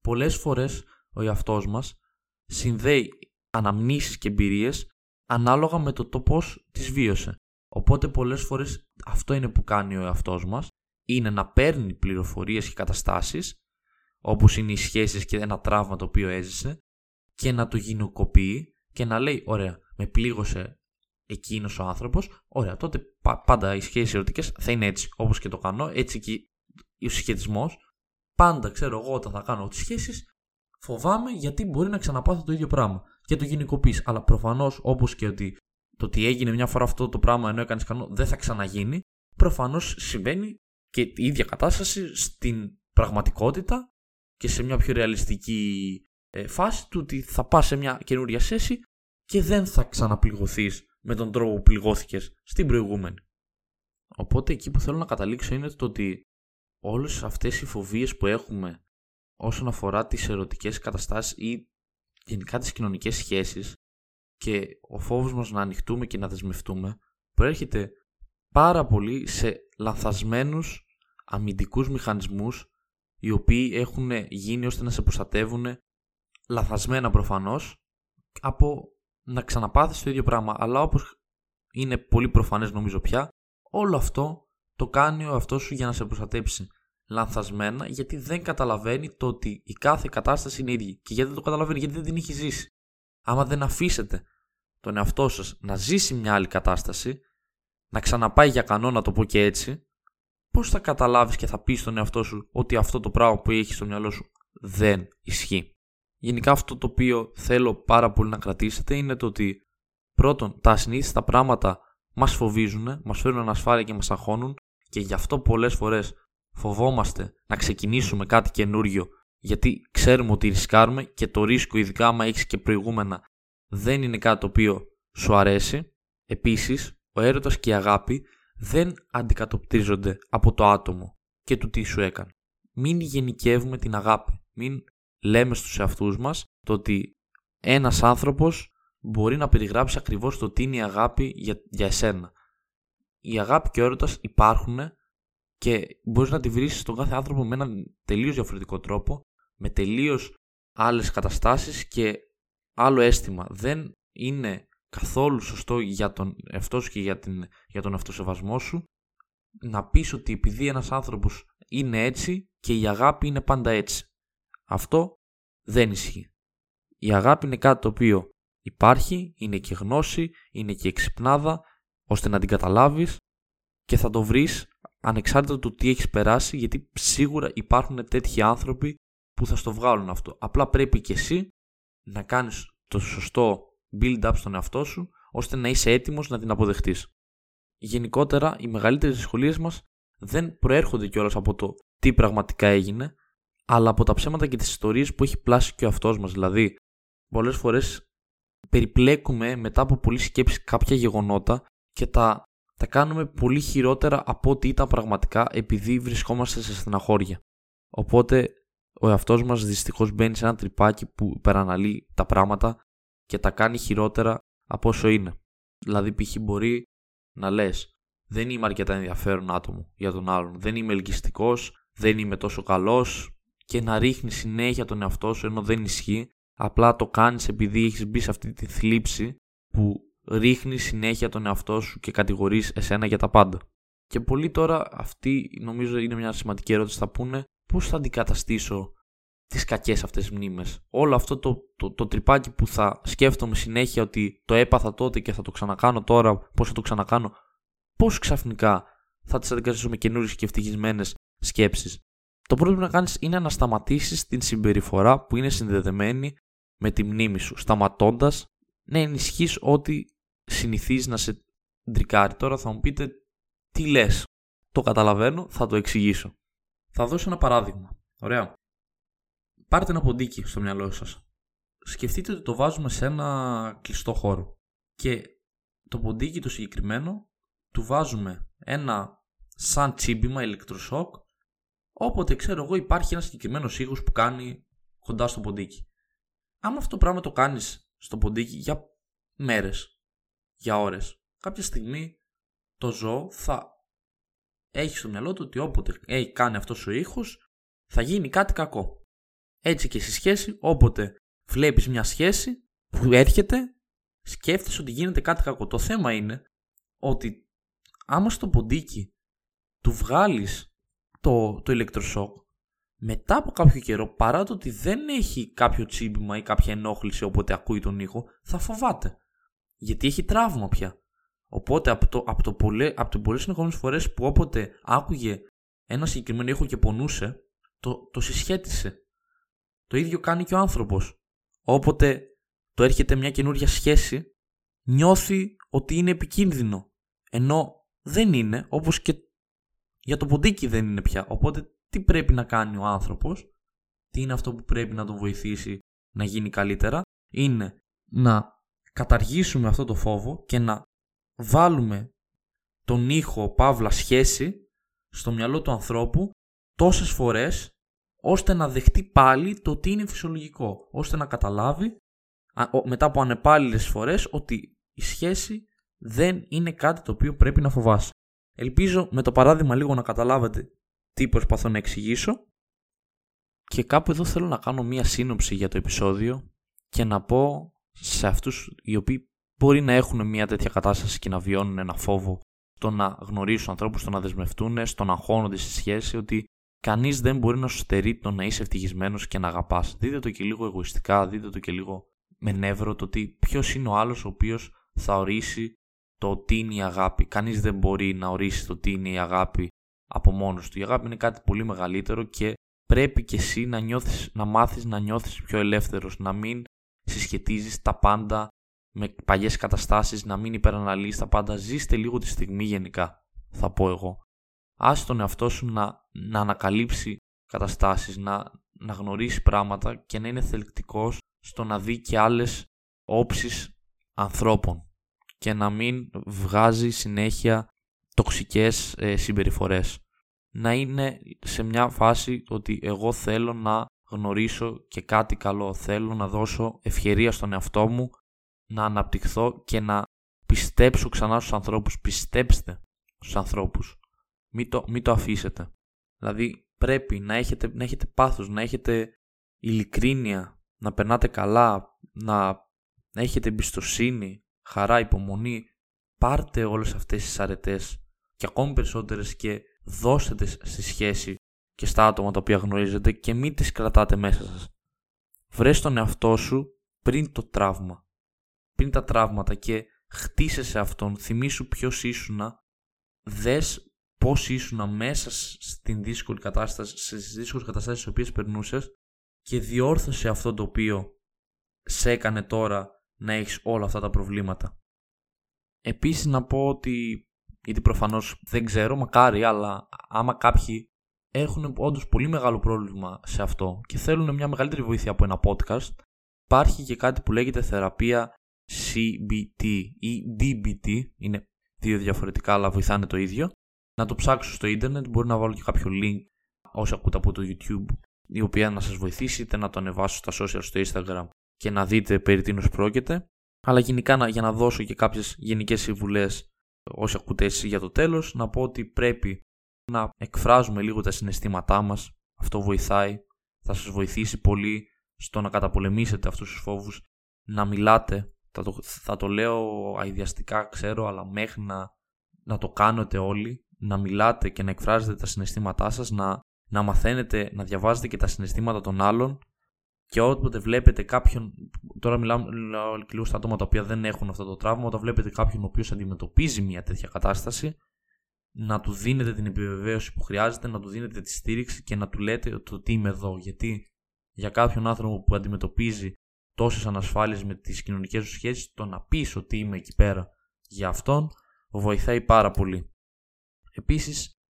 [0.00, 1.94] πολλές φορές ο εαυτός μας
[2.44, 3.08] συνδέει
[3.50, 4.90] αναμνήσεις και εμπειρίες
[5.28, 7.36] ανάλογα με το, το πώς τις βίωσε.
[7.68, 10.68] Οπότε πολλές φορές αυτό είναι που κάνει ο εαυτός μας,
[11.08, 13.54] είναι να παίρνει πληροφορίες και καταστάσεις,
[14.20, 16.80] όπως είναι οι σχέσεις και ένα τραύμα το οποίο έζησε,
[17.34, 20.80] και να το γυναικοποιεί και να λέει, ωραία, με πλήγωσε
[21.26, 23.02] εκείνος ο άνθρωπος, ωραία, τότε
[23.44, 26.48] πάντα οι σχέσεις ερωτικές θα είναι έτσι, όπως και το κάνω, έτσι και
[27.06, 27.76] ο συσχετισμός,
[28.36, 30.24] Πάντα ξέρω εγώ όταν θα κάνω τις σχέσεις,
[30.80, 33.02] φοβάμαι γιατί μπορεί να ξαναπάθω το ίδιο πράγμα.
[33.22, 33.94] Και το γενικοποιεί.
[34.04, 35.56] Αλλά προφανώς όπως και ότι
[35.96, 39.00] το ότι έγινε μια φορά αυτό το πράγμα ενώ έκανες κανό δεν θα ξαναγίνει,
[39.36, 40.56] προφανώς συμβαίνει
[40.88, 43.92] και η ίδια κατάσταση στην πραγματικότητα
[44.36, 48.78] και σε μια πιο ρεαλιστική ε, φάση του ότι θα πας σε μια καινούρια σέση
[49.24, 53.16] και δεν θα ξαναπληγωθείς με τον τρόπο που πληγώθηκες στην προηγούμενη.
[54.16, 56.26] Οπότε εκεί που θέλω να καταλήξω είναι το ότι
[56.82, 58.84] όλες αυτές οι φοβίες που έχουμε
[59.36, 61.68] όσον αφορά τις ερωτικές καταστάσεις ή
[62.24, 63.74] γενικά τις κοινωνικές σχέσεις
[64.36, 66.98] και ο φόβος μας να ανοιχτούμε και να δεσμευτούμε
[67.32, 67.90] προέρχεται
[68.52, 70.86] πάρα πολύ σε λανθασμένους
[71.24, 72.66] αμυντικούς μηχανισμούς
[73.26, 75.66] οι οποίοι έχουν γίνει ώστε να σε προστατεύουν
[76.48, 77.74] λαθασμένα προφανώς
[78.40, 78.88] από
[79.22, 81.20] να ξαναπάθεις το ίδιο πράγμα αλλά όπως
[81.72, 83.28] είναι πολύ προφανές νομίζω πια
[83.70, 86.66] όλο αυτό το κάνει ο αυτός σου για να σε προστατέψει
[87.08, 90.92] λανθασμένα γιατί δεν καταλαβαίνει το ότι η κάθε κατάσταση είναι ίδια.
[91.02, 92.68] Και γιατί δεν το καταλαβαίνει, γιατί δεν την έχει ζήσει.
[93.22, 94.22] Άμα δεν αφήσετε
[94.80, 97.20] τον εαυτό σας να ζήσει μια άλλη κατάσταση,
[97.88, 99.85] να ξαναπάει για κανόνα το πω και έτσι,
[100.56, 103.74] πώς θα καταλάβεις και θα πεις στον εαυτό σου ότι αυτό το πράγμα που έχεις
[103.74, 105.72] στο μυαλό σου δεν ισχύει;
[106.18, 109.60] Γενικά αυτό το οποίο θέλω πάρα πολύ να κρατήσετε είναι το ότι
[110.14, 111.80] πρώτον τα ασυνήθιστα πράγματα
[112.14, 114.54] μας φοβίζουν, μας φέρουν ανασφάλεια και μας αγχώνουν
[114.88, 116.14] και γι' αυτό πολλές φορές
[116.56, 122.46] φοβόμαστε να ξεκινήσουμε κάτι καινούριο γιατί ξέρουμε ότι ρισκάρουμε και το ρίσκο ειδικά άμα έχεις
[122.46, 123.22] και προηγούμενα
[123.68, 124.86] δεν είναι κάτι το οποίο
[125.16, 125.94] σου αρέσει.
[126.28, 128.26] Επίσης, ο έρωτας και η αγάπη
[128.58, 132.30] δεν αντικατοπτρίζονται από το άτομο και του τι σου έκανε.
[132.72, 134.40] Μην γενικεύουμε την αγάπη.
[134.52, 134.84] Μην
[135.22, 137.16] λέμε στους εαυτούς μας το ότι
[137.60, 142.32] ένας άνθρωπος μπορεί να περιγράψει ακριβώς το τι είναι η αγάπη για, για εσένα.
[143.20, 144.78] Η αγάπη και ο έρωτας υπάρχουν
[145.58, 149.20] και μπορείς να τη βρεις στον κάθε άνθρωπο με έναν τελείως διαφορετικό τρόπο,
[149.56, 150.34] με τελείως
[150.72, 152.18] άλλες καταστάσεις και
[152.74, 153.46] άλλο αίσθημα.
[153.50, 158.84] Δεν είναι καθόλου σωστό για τον εαυτός σου και για, την, για τον αυτοσεβασμό σου
[159.60, 164.04] να πεις ότι επειδή ένας άνθρωπος είναι έτσι και η αγάπη είναι πάντα έτσι.
[164.64, 165.14] Αυτό
[165.66, 166.30] δεν ισχύει.
[166.98, 168.30] Η αγάπη είναι κάτι το οποίο
[168.62, 171.60] υπάρχει, είναι και γνώση, είναι και εξυπνάδα,
[172.08, 173.16] ώστε να την καταλάβεις
[173.84, 174.66] και θα το βρεις
[175.00, 178.96] ανεξάρτητα του τι έχεις περάσει γιατί σίγουρα υπάρχουν τέτοιοι άνθρωποι
[179.32, 180.36] που θα στο βγάλουν αυτό.
[180.40, 181.48] Απλά πρέπει και εσύ
[182.06, 183.64] να κάνεις το σωστό
[184.00, 187.06] build-up στον εαυτό σου ώστε να είσαι έτοιμος να την αποδεχτείς.
[187.78, 189.82] Γενικότερα, οι μεγαλύτερες δυσκολίες μας
[190.18, 193.14] δεν προέρχονται κιόλας από το τι πραγματικά έγινε,
[193.64, 196.32] αλλά από τα ψέματα και τις ιστορίες που έχει πλάσει και ο αυτό μας.
[196.32, 196.76] Δηλαδή,
[197.28, 198.06] πολλές φορές
[198.68, 201.62] περιπλέκουμε μετά από πολλή σκέψη κάποια γεγονότα
[201.92, 202.42] και τα,
[202.76, 207.40] τα κάνουμε πολύ χειρότερα από ό,τι ήταν πραγματικά επειδή βρισκόμαστε σε στεναχώρια.
[207.90, 208.50] Οπότε
[209.00, 212.85] ο εαυτός μας δυστυχώς μπαίνει σε ένα τρυπάκι που υπεραναλύει τα πράγματα
[213.26, 215.34] και τα κάνει χειρότερα από όσο είναι.
[215.78, 216.36] Δηλαδή, π.χ.
[216.40, 216.82] μπορεί
[217.36, 217.96] να λες:
[218.28, 220.60] Δεν είμαι αρκετά ενδιαφέρον άτομο για τον άλλον.
[220.60, 223.30] Δεν είμαι ελκυστικός, δεν είμαι τόσο καλός
[223.64, 226.28] και να ρίχνει συνέχεια τον εαυτό σου ενώ δεν ισχύει.
[226.58, 229.36] Απλά το κάνεις επειδή έχεις μπει σε αυτή τη θλίψη
[229.68, 233.58] που ρίχνει συνέχεια τον εαυτό σου και κατηγορείς εσένα για τα πάντα.
[234.06, 238.92] Και πολλοί τώρα, αυτή νομίζω είναι μια σημαντική ερώτηση, θα πούνε πώς θα αντικαταστήσω
[239.46, 240.80] τις κακές αυτές μνήμες.
[240.90, 245.32] Όλο αυτό το, το, το τρυπάκι που θα σκέφτομαι συνέχεια ότι το έπαθα τότε και
[245.32, 247.32] θα το ξανακάνω τώρα, πώς θα το ξανακάνω,
[247.96, 248.84] πώς ξαφνικά
[249.24, 252.00] θα τις αντικαταστήσω με καινούριες και ευτυχισμένες σκέψεις.
[252.48, 256.36] Το πρώτο που να κάνεις είναι να σταματήσεις την συμπεριφορά που είναι συνδεδεμένη
[256.80, 258.46] με τη μνήμη σου, σταματώντας
[258.88, 260.04] να ενισχύεις ό,τι
[260.44, 261.44] συνηθίζεις να σε
[261.90, 262.34] ντρικάρει.
[262.34, 263.10] Τώρα θα μου πείτε
[263.70, 264.24] τι λες;
[264.72, 266.32] Το καταλαβαίνω, θα το εξηγήσω.
[266.92, 267.98] Θα δώσω ένα παράδειγμα.
[268.20, 268.54] Ωραία
[269.68, 271.26] πάρτε ένα ποντίκι στο μυαλό σας.
[271.78, 274.58] Σκεφτείτε ότι το βάζουμε σε ένα κλειστό χώρο
[274.94, 275.24] και
[275.88, 277.28] το ποντίκι το συγκεκριμένο
[277.70, 281.14] του βάζουμε ένα σαν τσίμπημα ηλεκτροσόκ
[281.92, 284.66] όποτε ξέρω εγώ υπάρχει ένα συγκεκριμένο ήχος που κάνει
[284.98, 285.88] κοντά στο ποντίκι.
[286.62, 288.84] Άμα αυτό το πράγμα το κάνεις στο ποντίκι για
[289.38, 290.00] μέρες,
[290.56, 292.20] για ώρες, κάποια στιγμή
[292.76, 293.70] το ζώο θα
[294.70, 297.50] έχει στο μυαλό του ότι όποτε έχει κάνει αυτός ο ήχος
[297.86, 299.05] θα γίνει κάτι κακό.
[299.60, 301.16] Έτσι και στη σχέση, όποτε
[301.50, 303.76] βλέπεις μια σχέση που έρχεται,
[304.22, 305.66] σκέφτεσαι ότι γίνεται κάτι κακό.
[305.66, 306.42] Το θέμα είναι
[306.98, 307.48] ότι
[308.06, 309.14] άμα στο ποντίκι
[309.80, 310.74] του βγάλεις
[311.20, 312.44] το, το ηλεκτροσόκ,
[312.98, 317.52] μετά από κάποιο καιρό, παρά το ότι δεν έχει κάποιο τσίμπημα ή κάποια ενόχληση όποτε
[317.52, 319.16] ακούει τον ήχο, θα φοβάται.
[319.76, 321.00] Γιατί έχει τραύμα πια.
[321.48, 325.40] Οπότε από το, από το, πολλέ, από το πολλές συνεχόμενες φορές που όποτε άκουγε
[325.84, 327.40] ένα συγκεκριμένο ήχο και πονούσε,
[327.78, 329.05] το, το συσχέτισε.
[329.86, 331.14] Το ίδιο κάνει και ο άνθρωπος.
[331.62, 332.26] Όποτε
[332.72, 334.36] το έρχεται μια καινούρια σχέση,
[334.88, 336.90] νιώθει ότι είναι επικίνδυνο.
[337.30, 339.26] Ενώ δεν είναι, όπως και
[340.00, 341.26] για το ποντίκι δεν είναι πια.
[341.28, 343.50] Οπότε τι πρέπει να κάνει ο άνθρωπος,
[344.08, 345.78] τι είναι αυτό που πρέπει να τον βοηθήσει
[346.14, 347.76] να γίνει καλύτερα, είναι
[348.10, 348.60] να
[348.92, 350.82] καταργήσουμε αυτό το φόβο και να
[351.42, 352.10] βάλουμε
[352.84, 354.70] τον ήχο παύλα σχέση
[355.08, 356.30] στο μυαλό του ανθρώπου
[356.74, 357.70] τόσες φορές
[358.28, 361.96] ώστε να δεχτεί πάλι το ότι είναι φυσιολογικό, ώστε να καταλάβει
[362.84, 365.64] μετά από ανεπάλληλες φορές ότι η σχέση
[365.96, 368.10] δεν είναι κάτι το οποίο πρέπει να φοβάσει.
[368.56, 370.68] Ελπίζω με το παράδειγμα λίγο να καταλάβετε
[371.12, 372.46] τι προσπαθώ να εξηγήσω
[373.64, 376.50] και κάπου εδώ θέλω να κάνω μία σύνοψη για το επεισόδιο
[376.88, 381.38] και να πω σε αυτούς οι οποίοι μπορεί να έχουν μια τέτοια κατάσταση και να
[381.38, 382.40] βιώνουν ένα φόβο
[382.76, 386.44] στο να γνωρίσουν ανθρώπους, στο να δεσμευτούν, στο να αγχώνονται στη σχέση ότι
[386.86, 389.96] Κανείς δεν μπορεί να σου στερεί το να είσαι ευτυχισμένος και να αγαπάς.
[389.98, 392.04] Δείτε το και λίγο εγωιστικά, δείτε το και λίγο
[392.38, 395.74] με νεύρο το ότι ποιος είναι ο άλλος ο οποίος θα ορίσει
[396.18, 397.24] το τι είναι η αγάπη.
[397.24, 399.68] Κανείς δεν μπορεί να ορίσει το τι είναι η αγάπη
[400.08, 400.78] από μόνος του.
[400.78, 404.98] Η αγάπη είναι κάτι πολύ μεγαλύτερο και πρέπει και εσύ να, νιώθεις, να μάθεις να
[404.98, 406.64] νιώθεις πιο ελεύθερος, να μην
[407.02, 408.48] συσχετίζεις τα πάντα
[408.96, 411.56] με παλιές καταστάσεις, να μην υπεραναλύεις τα πάντα.
[411.56, 413.18] Ζήστε λίγο τη στιγμή γενικά,
[413.50, 414.24] θα πω εγώ
[414.76, 417.16] άσε τον εαυτό σου να, να ανακαλύψει
[417.46, 422.64] καταστάσεις, να, να γνωρίσει πράγματα και να είναι θελκτικός στο να δει και άλλες
[423.04, 423.76] όψεις
[424.14, 424.86] ανθρώπων
[425.38, 427.68] και να μην βγάζει συνέχεια
[428.14, 429.98] τοξικές ε, συμπεριφορές.
[430.54, 436.28] Να είναι σε μια φάση ότι εγώ θέλω να γνωρίσω και κάτι καλό, θέλω να
[436.28, 438.10] δώσω ευκαιρία στον εαυτό μου
[438.70, 440.02] να αναπτυχθώ και να
[440.46, 442.80] πιστέψω ξανά στους ανθρώπους, πιστέψτε
[443.18, 443.96] στους ανθρώπους
[444.52, 445.72] μην το, μην το αφήσετε.
[446.18, 449.10] Δηλαδή πρέπει να έχετε, να έχετε πάθος, να έχετε
[449.58, 452.46] ειλικρίνεια, να περνάτε καλά, να,
[453.12, 455.64] να έχετε εμπιστοσύνη, χαρά, υπομονή.
[456.18, 461.36] Πάρτε όλες αυτές τις αρετές και ακόμη περισσότερες και δώστε τις στη σχέση
[461.74, 464.68] και στα άτομα τα οποία γνωρίζετε και μην τις κρατάτε μέσα σας.
[465.48, 466.66] Βρες τον εαυτό σου
[467.02, 468.06] πριν το τραύμα,
[468.74, 472.64] πριν τα τραύματα και χτίσε σε αυτόν, θυμήσου ποιος ήσουνα,
[473.22, 478.90] δες πώς ήσουν μέσα στην δύσκολη κατάσταση, στις δύσκολες καταστάσεις στις οποίες περνούσες
[479.42, 481.10] και διόρθωσε αυτό το οποίο
[481.82, 484.80] σε έκανε τώρα να έχεις όλα αυτά τα προβλήματα.
[485.80, 487.26] Επίσης να πω ότι,
[487.64, 490.90] γιατί προφανώς δεν ξέρω, μακάρι, αλλά άμα κάποιοι
[491.30, 495.94] έχουν όντως πολύ μεγάλο πρόβλημα σε αυτό και θέλουν μια μεγαλύτερη βοήθεια από ένα podcast,
[496.44, 498.34] υπάρχει και κάτι που λέγεται θεραπεία
[498.72, 499.64] CBT
[499.98, 500.88] ή DBT.
[501.16, 501.48] Είναι
[501.78, 503.50] δύο διαφορετικά, αλλά βοηθάνε το ίδιο.
[503.96, 506.20] Να το ψάξω στο ίντερνετ, μπορεί να βάλω και κάποιο link
[506.72, 507.84] όσοι ακούτε από το YouTube,
[508.26, 511.86] η οποία να σας βοηθήσει, είτε να το ανεβάσω στα social στο Instagram και να
[511.86, 513.26] δείτε περί τίνος πρόκειται.
[513.66, 516.50] Αλλά γενικά για να δώσω και κάποιες γενικές συμβουλές
[516.90, 519.42] όσοι ακούτε εσείς για το τέλος, να πω ότι πρέπει
[519.90, 522.10] να εκφράζουμε λίγο τα συναισθήματά μας.
[522.34, 523.18] Αυτό βοηθάει,
[523.64, 527.02] θα σας βοηθήσει πολύ στο να καταπολεμήσετε αυτούς τους φόβους,
[527.46, 531.96] να μιλάτε, θα το, θα το λέω αειδιαστικά ξέρω, αλλά μέχρι να,
[532.44, 537.50] να το κάνετε όλοι, να μιλάτε και να εκφράζετε τα συναισθήματά σας, να, να μαθαίνετε
[537.52, 539.38] να διαβάζετε και τα συναισθήματα των άλλων
[540.06, 541.54] και όποτε βλέπετε κάποιον,
[541.98, 542.44] τώρα μιλάω
[543.12, 545.92] λίγο στα άτομα τα οποία δεν έχουν αυτό το τραύμα, όταν βλέπετε κάποιον ο οποίος
[545.92, 547.76] αντιμετωπίζει μια τέτοια κατάσταση,
[548.58, 552.18] να του δίνετε την επιβεβαίωση που χρειάζεται, να του δίνετε τη στήριξη και να του
[552.18, 553.36] λέτε ότι είμαι εδώ.
[553.38, 553.86] Γιατί
[554.32, 556.12] για κάποιον άνθρωπο που αντιμετωπίζει
[556.54, 560.28] τόσες ανασφάλειες με τις κοινωνικές του σχέσεις, το να πεις ότι είμαι εκεί πέρα
[560.68, 561.28] για αυτόν,
[561.70, 562.90] βοηθάει πάρα πολύ.
[563.76, 564.40] Επίσης,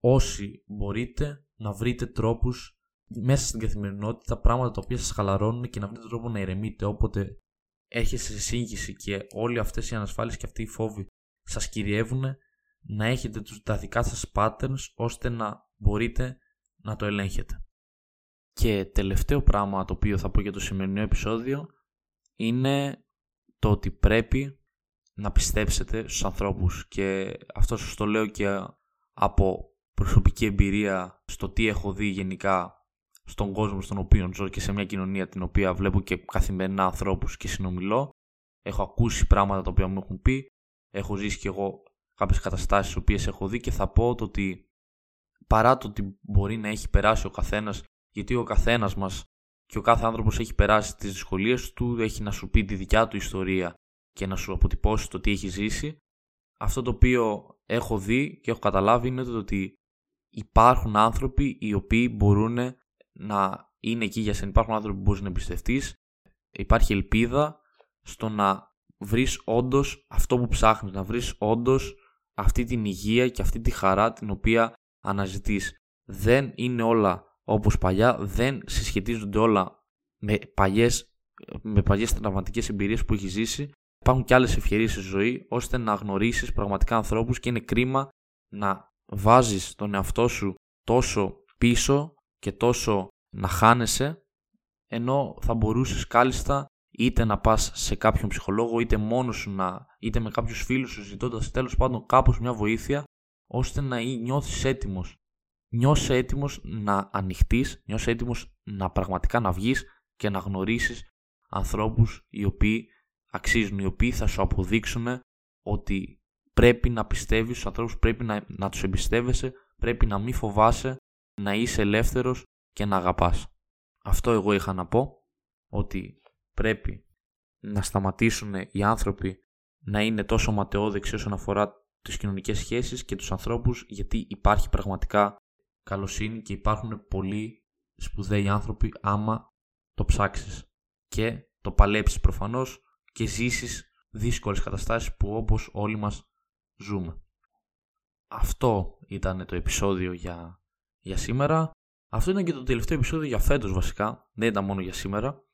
[0.00, 5.88] όσοι μπορείτε να βρείτε τρόπους μέσα στην καθημερινότητα, πράγματα τα οποία σας χαλαρώνουν και να
[5.88, 7.40] βρείτε τρόπο να ηρεμείτε όποτε
[7.88, 11.06] έρχεστε σε σύγχυση και όλοι αυτές οι ανασφάλειες και αυτοί οι φόβοι
[11.42, 12.24] σας κυριεύουν,
[12.80, 16.38] να έχετε τα δικά σας patterns ώστε να μπορείτε
[16.76, 17.64] να το ελέγχετε.
[18.52, 21.66] Και τελευταίο πράγμα το οποίο θα πω για το σημερινό επεισόδιο
[22.36, 23.04] είναι
[23.58, 24.60] το ότι πρέπει
[25.18, 28.46] να πιστέψετε στους ανθρώπους και αυτό σας το λέω και
[29.12, 32.86] από προσωπική εμπειρία στο τι έχω δει γενικά
[33.24, 37.36] στον κόσμο στον οποίο ζω και σε μια κοινωνία την οποία βλέπω και καθημερινά ανθρώπους
[37.36, 38.10] και συνομιλώ.
[38.62, 40.46] Έχω ακούσει πράγματα τα οποία μου έχουν πει,
[40.90, 41.82] έχω ζήσει και εγώ
[42.14, 44.70] κάποιες καταστάσεις τις οποίες έχω δει και θα πω το ότι
[45.46, 49.24] παρά το ότι μπορεί να έχει περάσει ο καθένας γιατί ο καθένας μας
[49.66, 53.08] και ο κάθε άνθρωπος έχει περάσει τις δυσκολίες του, έχει να σου πει τη δικιά
[53.08, 53.74] του ιστορία
[54.16, 55.98] και να σου αποτυπώσει το τι έχεις ζήσει.
[56.58, 59.74] Αυτό το οποίο έχω δει και έχω καταλάβει είναι ότι
[60.30, 62.58] υπάρχουν άνθρωποι οι οποίοι μπορούν
[63.12, 64.48] να είναι εκεί για σένα.
[64.48, 65.94] Υπάρχουν άνθρωποι που μπορείς να εμπιστευτείς.
[66.50, 67.60] Υπάρχει ελπίδα
[68.02, 71.94] στο να βρεις όντως αυτό που ψάχνεις, να βρεις όντως
[72.34, 74.72] αυτή την υγεία και αυτή τη χαρά την οποία
[75.04, 75.76] αναζητείς.
[76.04, 79.84] Δεν είναι όλα όπως παλιά, δεν συσχετίζονται όλα
[80.22, 81.12] με παλιές,
[81.62, 83.70] με παλιές τραυματικές εμπειρίες που έχεις ζήσει.
[84.06, 88.08] Υπάρχουν και άλλες ευκαιρίες στη ζωή ώστε να γνωρίσεις πραγματικά ανθρώπους και είναι κρίμα
[88.52, 94.22] να βάζεις τον εαυτό σου τόσο πίσω και τόσο να χάνεσαι
[94.86, 100.20] ενώ θα μπορούσες κάλλιστα είτε να πας σε κάποιον ψυχολόγο είτε μόνος σου να, είτε
[100.20, 103.04] με κάποιους φίλους σου ζητώντας τέλος πάντων κάπως μια βοήθεια
[103.46, 105.14] ώστε να νιώθεις έτοιμος.
[105.74, 109.84] Νιώσε έτοιμος να ανοιχτείς, νιώσε έτοιμος να πραγματικά να βγεις
[110.16, 111.08] και να γνωρίσεις
[111.48, 112.88] ανθρώπους οι οποίοι
[113.32, 115.20] αξίζουν, οι οποίοι θα σου αποδείξουν
[115.66, 116.20] ότι
[116.52, 120.96] πρέπει να πιστεύεις στους ανθρώπους, πρέπει να, να τους εμπιστεύεσαι, πρέπει να μην φοβάσαι,
[121.40, 123.46] να είσαι ελεύθερος και να αγαπάς.
[124.04, 125.16] Αυτό εγώ είχα να πω,
[125.72, 126.22] ότι
[126.52, 127.06] πρέπει
[127.64, 129.40] να σταματήσουν οι άνθρωποι
[129.84, 135.36] να είναι τόσο ματαιόδεξοι όσον αφορά τις κοινωνικές σχέσεις και τους ανθρώπους γιατί υπάρχει πραγματικά
[135.82, 137.64] καλοσύνη και υπάρχουν πολλοί
[137.96, 139.48] σπουδαίοι άνθρωποι άμα
[139.94, 140.64] το ψάξεις
[141.06, 142.80] και το παλέψεις προφανώς
[143.16, 146.28] και ζήσεις δύσκολες καταστάσεις που όπως όλοι μας
[146.76, 147.22] ζούμε.
[148.28, 150.62] Αυτό ήταν το επεισόδιο για,
[151.00, 151.70] για σήμερα.
[152.08, 154.30] Αυτό ήταν και το τελευταίο επεισόδιο για φέτος βασικά.
[154.34, 155.44] Δεν ήταν μόνο για σήμερα.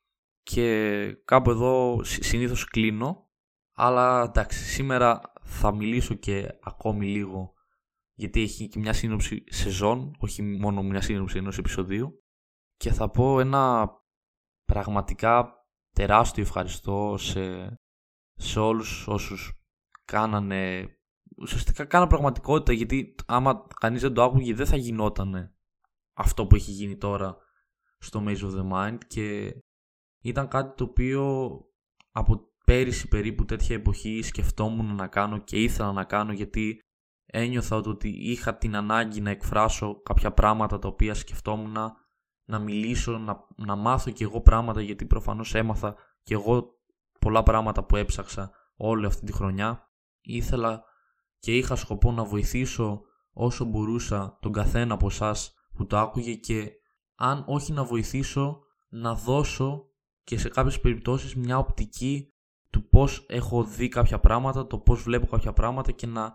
[0.41, 3.31] Και κάπου εδώ συνήθως κλείνω.
[3.75, 7.53] Αλλά εντάξει, σήμερα θα μιλήσω και ακόμη λίγο
[8.13, 12.23] γιατί έχει και μια σύνοψη σεζόν, όχι μόνο μια σύνοψη ενός επεισοδίου.
[12.75, 13.91] Και θα πω ένα
[14.65, 15.62] πραγματικά
[15.93, 17.75] τεράστιο ευχαριστώ σε,
[18.33, 19.53] σε όλους όσους
[20.05, 20.87] κάνανε
[21.37, 25.55] ουσιαστικά κάνανε πραγματικότητα γιατί άμα κανείς δεν το άκουγε δεν θα γινόταν
[26.13, 27.37] αυτό που έχει γίνει τώρα
[27.97, 29.55] στο Maze of the Mind και
[30.23, 31.55] ήταν κάτι το οποίο
[32.11, 36.79] από πέρυσι περίπου τέτοια εποχή σκεφτόμουν να κάνω και ήθελα να κάνω γιατί
[37.25, 41.77] ένιωθα ότι είχα την ανάγκη να εκφράσω κάποια πράγματα τα οποία σκεφτόμουν
[42.45, 46.79] να μιλήσω, να, να μάθω και εγώ πράγματα γιατί προφανώς έμαθα και εγώ
[47.19, 49.89] πολλά πράγματα που έψαξα όλη αυτή τη χρονιά.
[50.21, 50.83] Ήθελα
[51.39, 53.01] και είχα σκοπό να βοηθήσω
[53.33, 56.71] όσο μπορούσα τον καθένα από εσάς που το άκουγε και
[57.15, 59.85] αν όχι να βοηθήσω να δώσω
[60.23, 62.27] και σε κάποιες περιπτώσεις μια οπτική
[62.69, 66.33] του πώς έχω δει κάποια πράγματα, το πώς βλέπω κάποια πράγματα και να,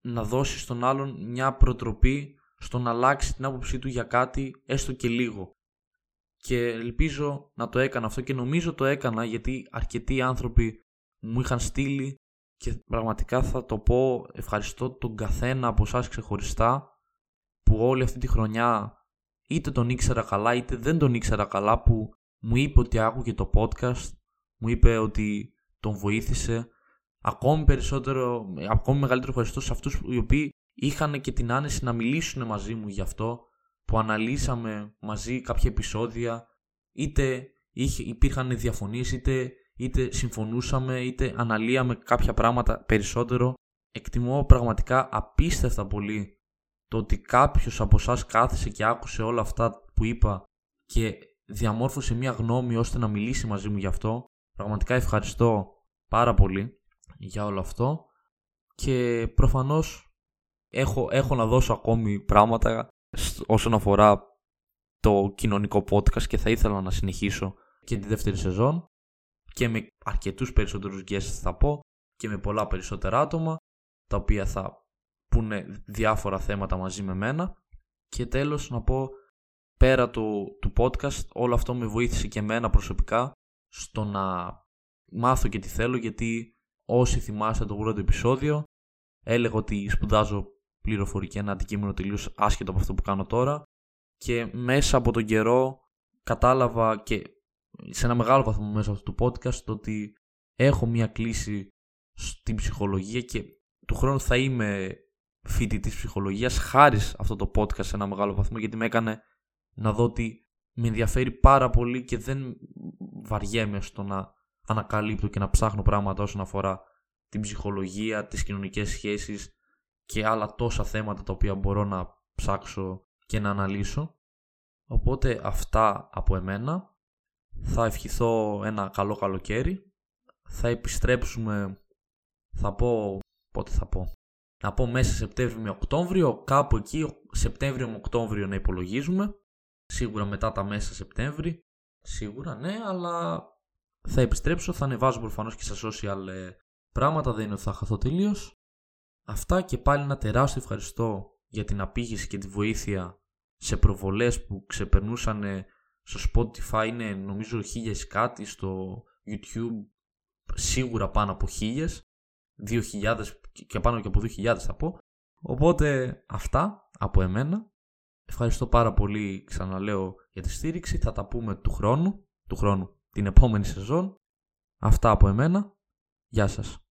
[0.00, 4.92] να δώσει στον άλλον μια προτροπή στο να αλλάξει την άποψή του για κάτι έστω
[4.92, 5.50] και λίγο.
[6.36, 10.82] Και ελπίζω να το έκανα αυτό και νομίζω το έκανα γιατί αρκετοί άνθρωποι
[11.22, 12.14] μου είχαν στείλει
[12.56, 16.98] και πραγματικά θα το πω ευχαριστώ τον καθένα από εσάς ξεχωριστά
[17.62, 18.92] που όλη αυτή τη χρονιά
[19.48, 23.50] είτε τον ήξερα καλά είτε δεν τον ήξερα καλά που μου είπε ότι άκουγε το
[23.54, 24.10] podcast,
[24.60, 26.68] μου είπε ότι τον βοήθησε.
[27.20, 30.50] Ακόμη περισσότερο, ακόμη μεγαλύτερο ευχαριστώ σε αυτούς οι οποίοι
[30.80, 33.46] είχαν και την άνεση να μιλήσουν μαζί μου γι' αυτό,
[33.84, 36.46] που αναλύσαμε μαζί κάποια επεισόδια,
[36.92, 37.48] είτε
[37.96, 43.54] υπήρχαν διαφωνίες, είτε, είτε συμφωνούσαμε, είτε αναλύαμε κάποια πράγματα περισσότερο.
[43.90, 46.38] Εκτιμώ πραγματικά απίστευτα πολύ
[46.88, 50.44] το ότι κάποιος από εσάς κάθισε και άκουσε όλα αυτά που είπα
[50.84, 54.24] και διαμόρφωσε μια γνώμη ώστε να μιλήσει μαζί μου γι' αυτό.
[54.56, 55.72] Πραγματικά ευχαριστώ
[56.08, 56.80] πάρα πολύ
[57.18, 58.04] για όλο αυτό
[58.74, 60.07] και προφανώς
[60.68, 62.88] έχω, έχω να δώσω ακόμη πράγματα
[63.46, 64.22] όσον αφορά
[65.00, 67.54] το κοινωνικό podcast και θα ήθελα να συνεχίσω
[67.84, 68.86] και τη δεύτερη σεζόν
[69.52, 71.80] και με αρκετούς περισσότερους guests θα πω
[72.16, 73.56] και με πολλά περισσότερα άτομα
[74.06, 74.86] τα οποία θα
[75.30, 77.54] πούνε διάφορα θέματα μαζί με μένα.
[78.08, 79.08] Και τέλος να πω
[79.78, 83.32] πέρα του, του podcast όλο αυτό με βοήθησε και εμένα προσωπικά
[83.68, 84.56] στο να
[85.12, 86.56] μάθω και τι θέλω γιατί
[86.88, 88.62] όσοι θυμάστε το πρώτο επεισόδιο
[89.24, 90.46] έλεγα ότι σπουδάζω
[90.88, 93.62] πληροφορική ένα αντικείμενο τελείως άσχετο από αυτό που κάνω τώρα.
[94.16, 95.80] Και μέσα από τον καιρό
[96.22, 97.22] κατάλαβα και
[97.90, 100.12] σε ένα μεγάλο βαθμό μέσα από αυτό το podcast ότι
[100.54, 101.68] έχω μια κλίση
[102.14, 103.44] στην ψυχολογία και
[103.86, 104.96] του χρόνου θα είμαι
[105.48, 109.22] φοιτητής ψυχολογίας χάρη αυτό το podcast σε ένα μεγάλο βαθμό γιατί με έκανε
[109.74, 112.56] να δω ότι με ενδιαφέρει πάρα πολύ και δεν
[113.22, 114.32] βαριέμαι στο να
[114.66, 116.80] ανακαλύπτω και να ψάχνω πράγματα όσον αφορά
[117.28, 119.57] την ψυχολογία, τις κοινωνικές σχέσεις
[120.08, 124.16] και άλλα τόσα θέματα τα οποία μπορώ να ψάξω και να αναλύσω.
[124.88, 126.96] Οπότε αυτά από εμένα.
[127.62, 129.92] Θα ευχηθώ ένα καλό καλοκαίρι.
[130.48, 131.80] Θα επιστρέψουμε,
[132.56, 133.18] θα πω,
[133.50, 134.12] πότε θα πω,
[134.62, 139.34] να πω μέσα Σεπτέμβριο με Οκτώβριο, κάπου εκεί, Σεπτέμβριο με Οκτώβριο να υπολογίζουμε.
[139.86, 141.60] Σίγουρα μετά τα μέσα Σεπτέμβρη.
[142.00, 143.46] Σίγουρα ναι, αλλά
[144.08, 146.50] θα επιστρέψω, θα ανεβάζω προφανώς και στα social ε,
[146.94, 148.57] πράγματα, δεν είναι ότι θα χαθώ τελείως.
[149.28, 153.20] Αυτά και πάλι ένα τεράστιο ευχαριστώ για την απήγηση και τη βοήθεια
[153.56, 155.64] σε προβολές που ξεπερνούσαν
[156.02, 159.86] στο Spotify είναι νομίζω χίλιες κάτι, στο YouTube
[160.54, 162.02] σίγουρα πάνω από χίλιες,
[162.68, 163.24] 2.000
[163.66, 164.98] και πάνω και από 2.000 θα πω.
[165.40, 167.72] Οπότε αυτά από εμένα.
[168.24, 170.98] Ευχαριστώ πάρα πολύ, ξαναλέω, για τη στήριξη.
[170.98, 174.16] Θα τα πούμε του χρόνου, του χρόνου, την επόμενη σεζόν.
[174.80, 175.76] Αυτά από εμένα.
[176.28, 176.87] Γεια σας.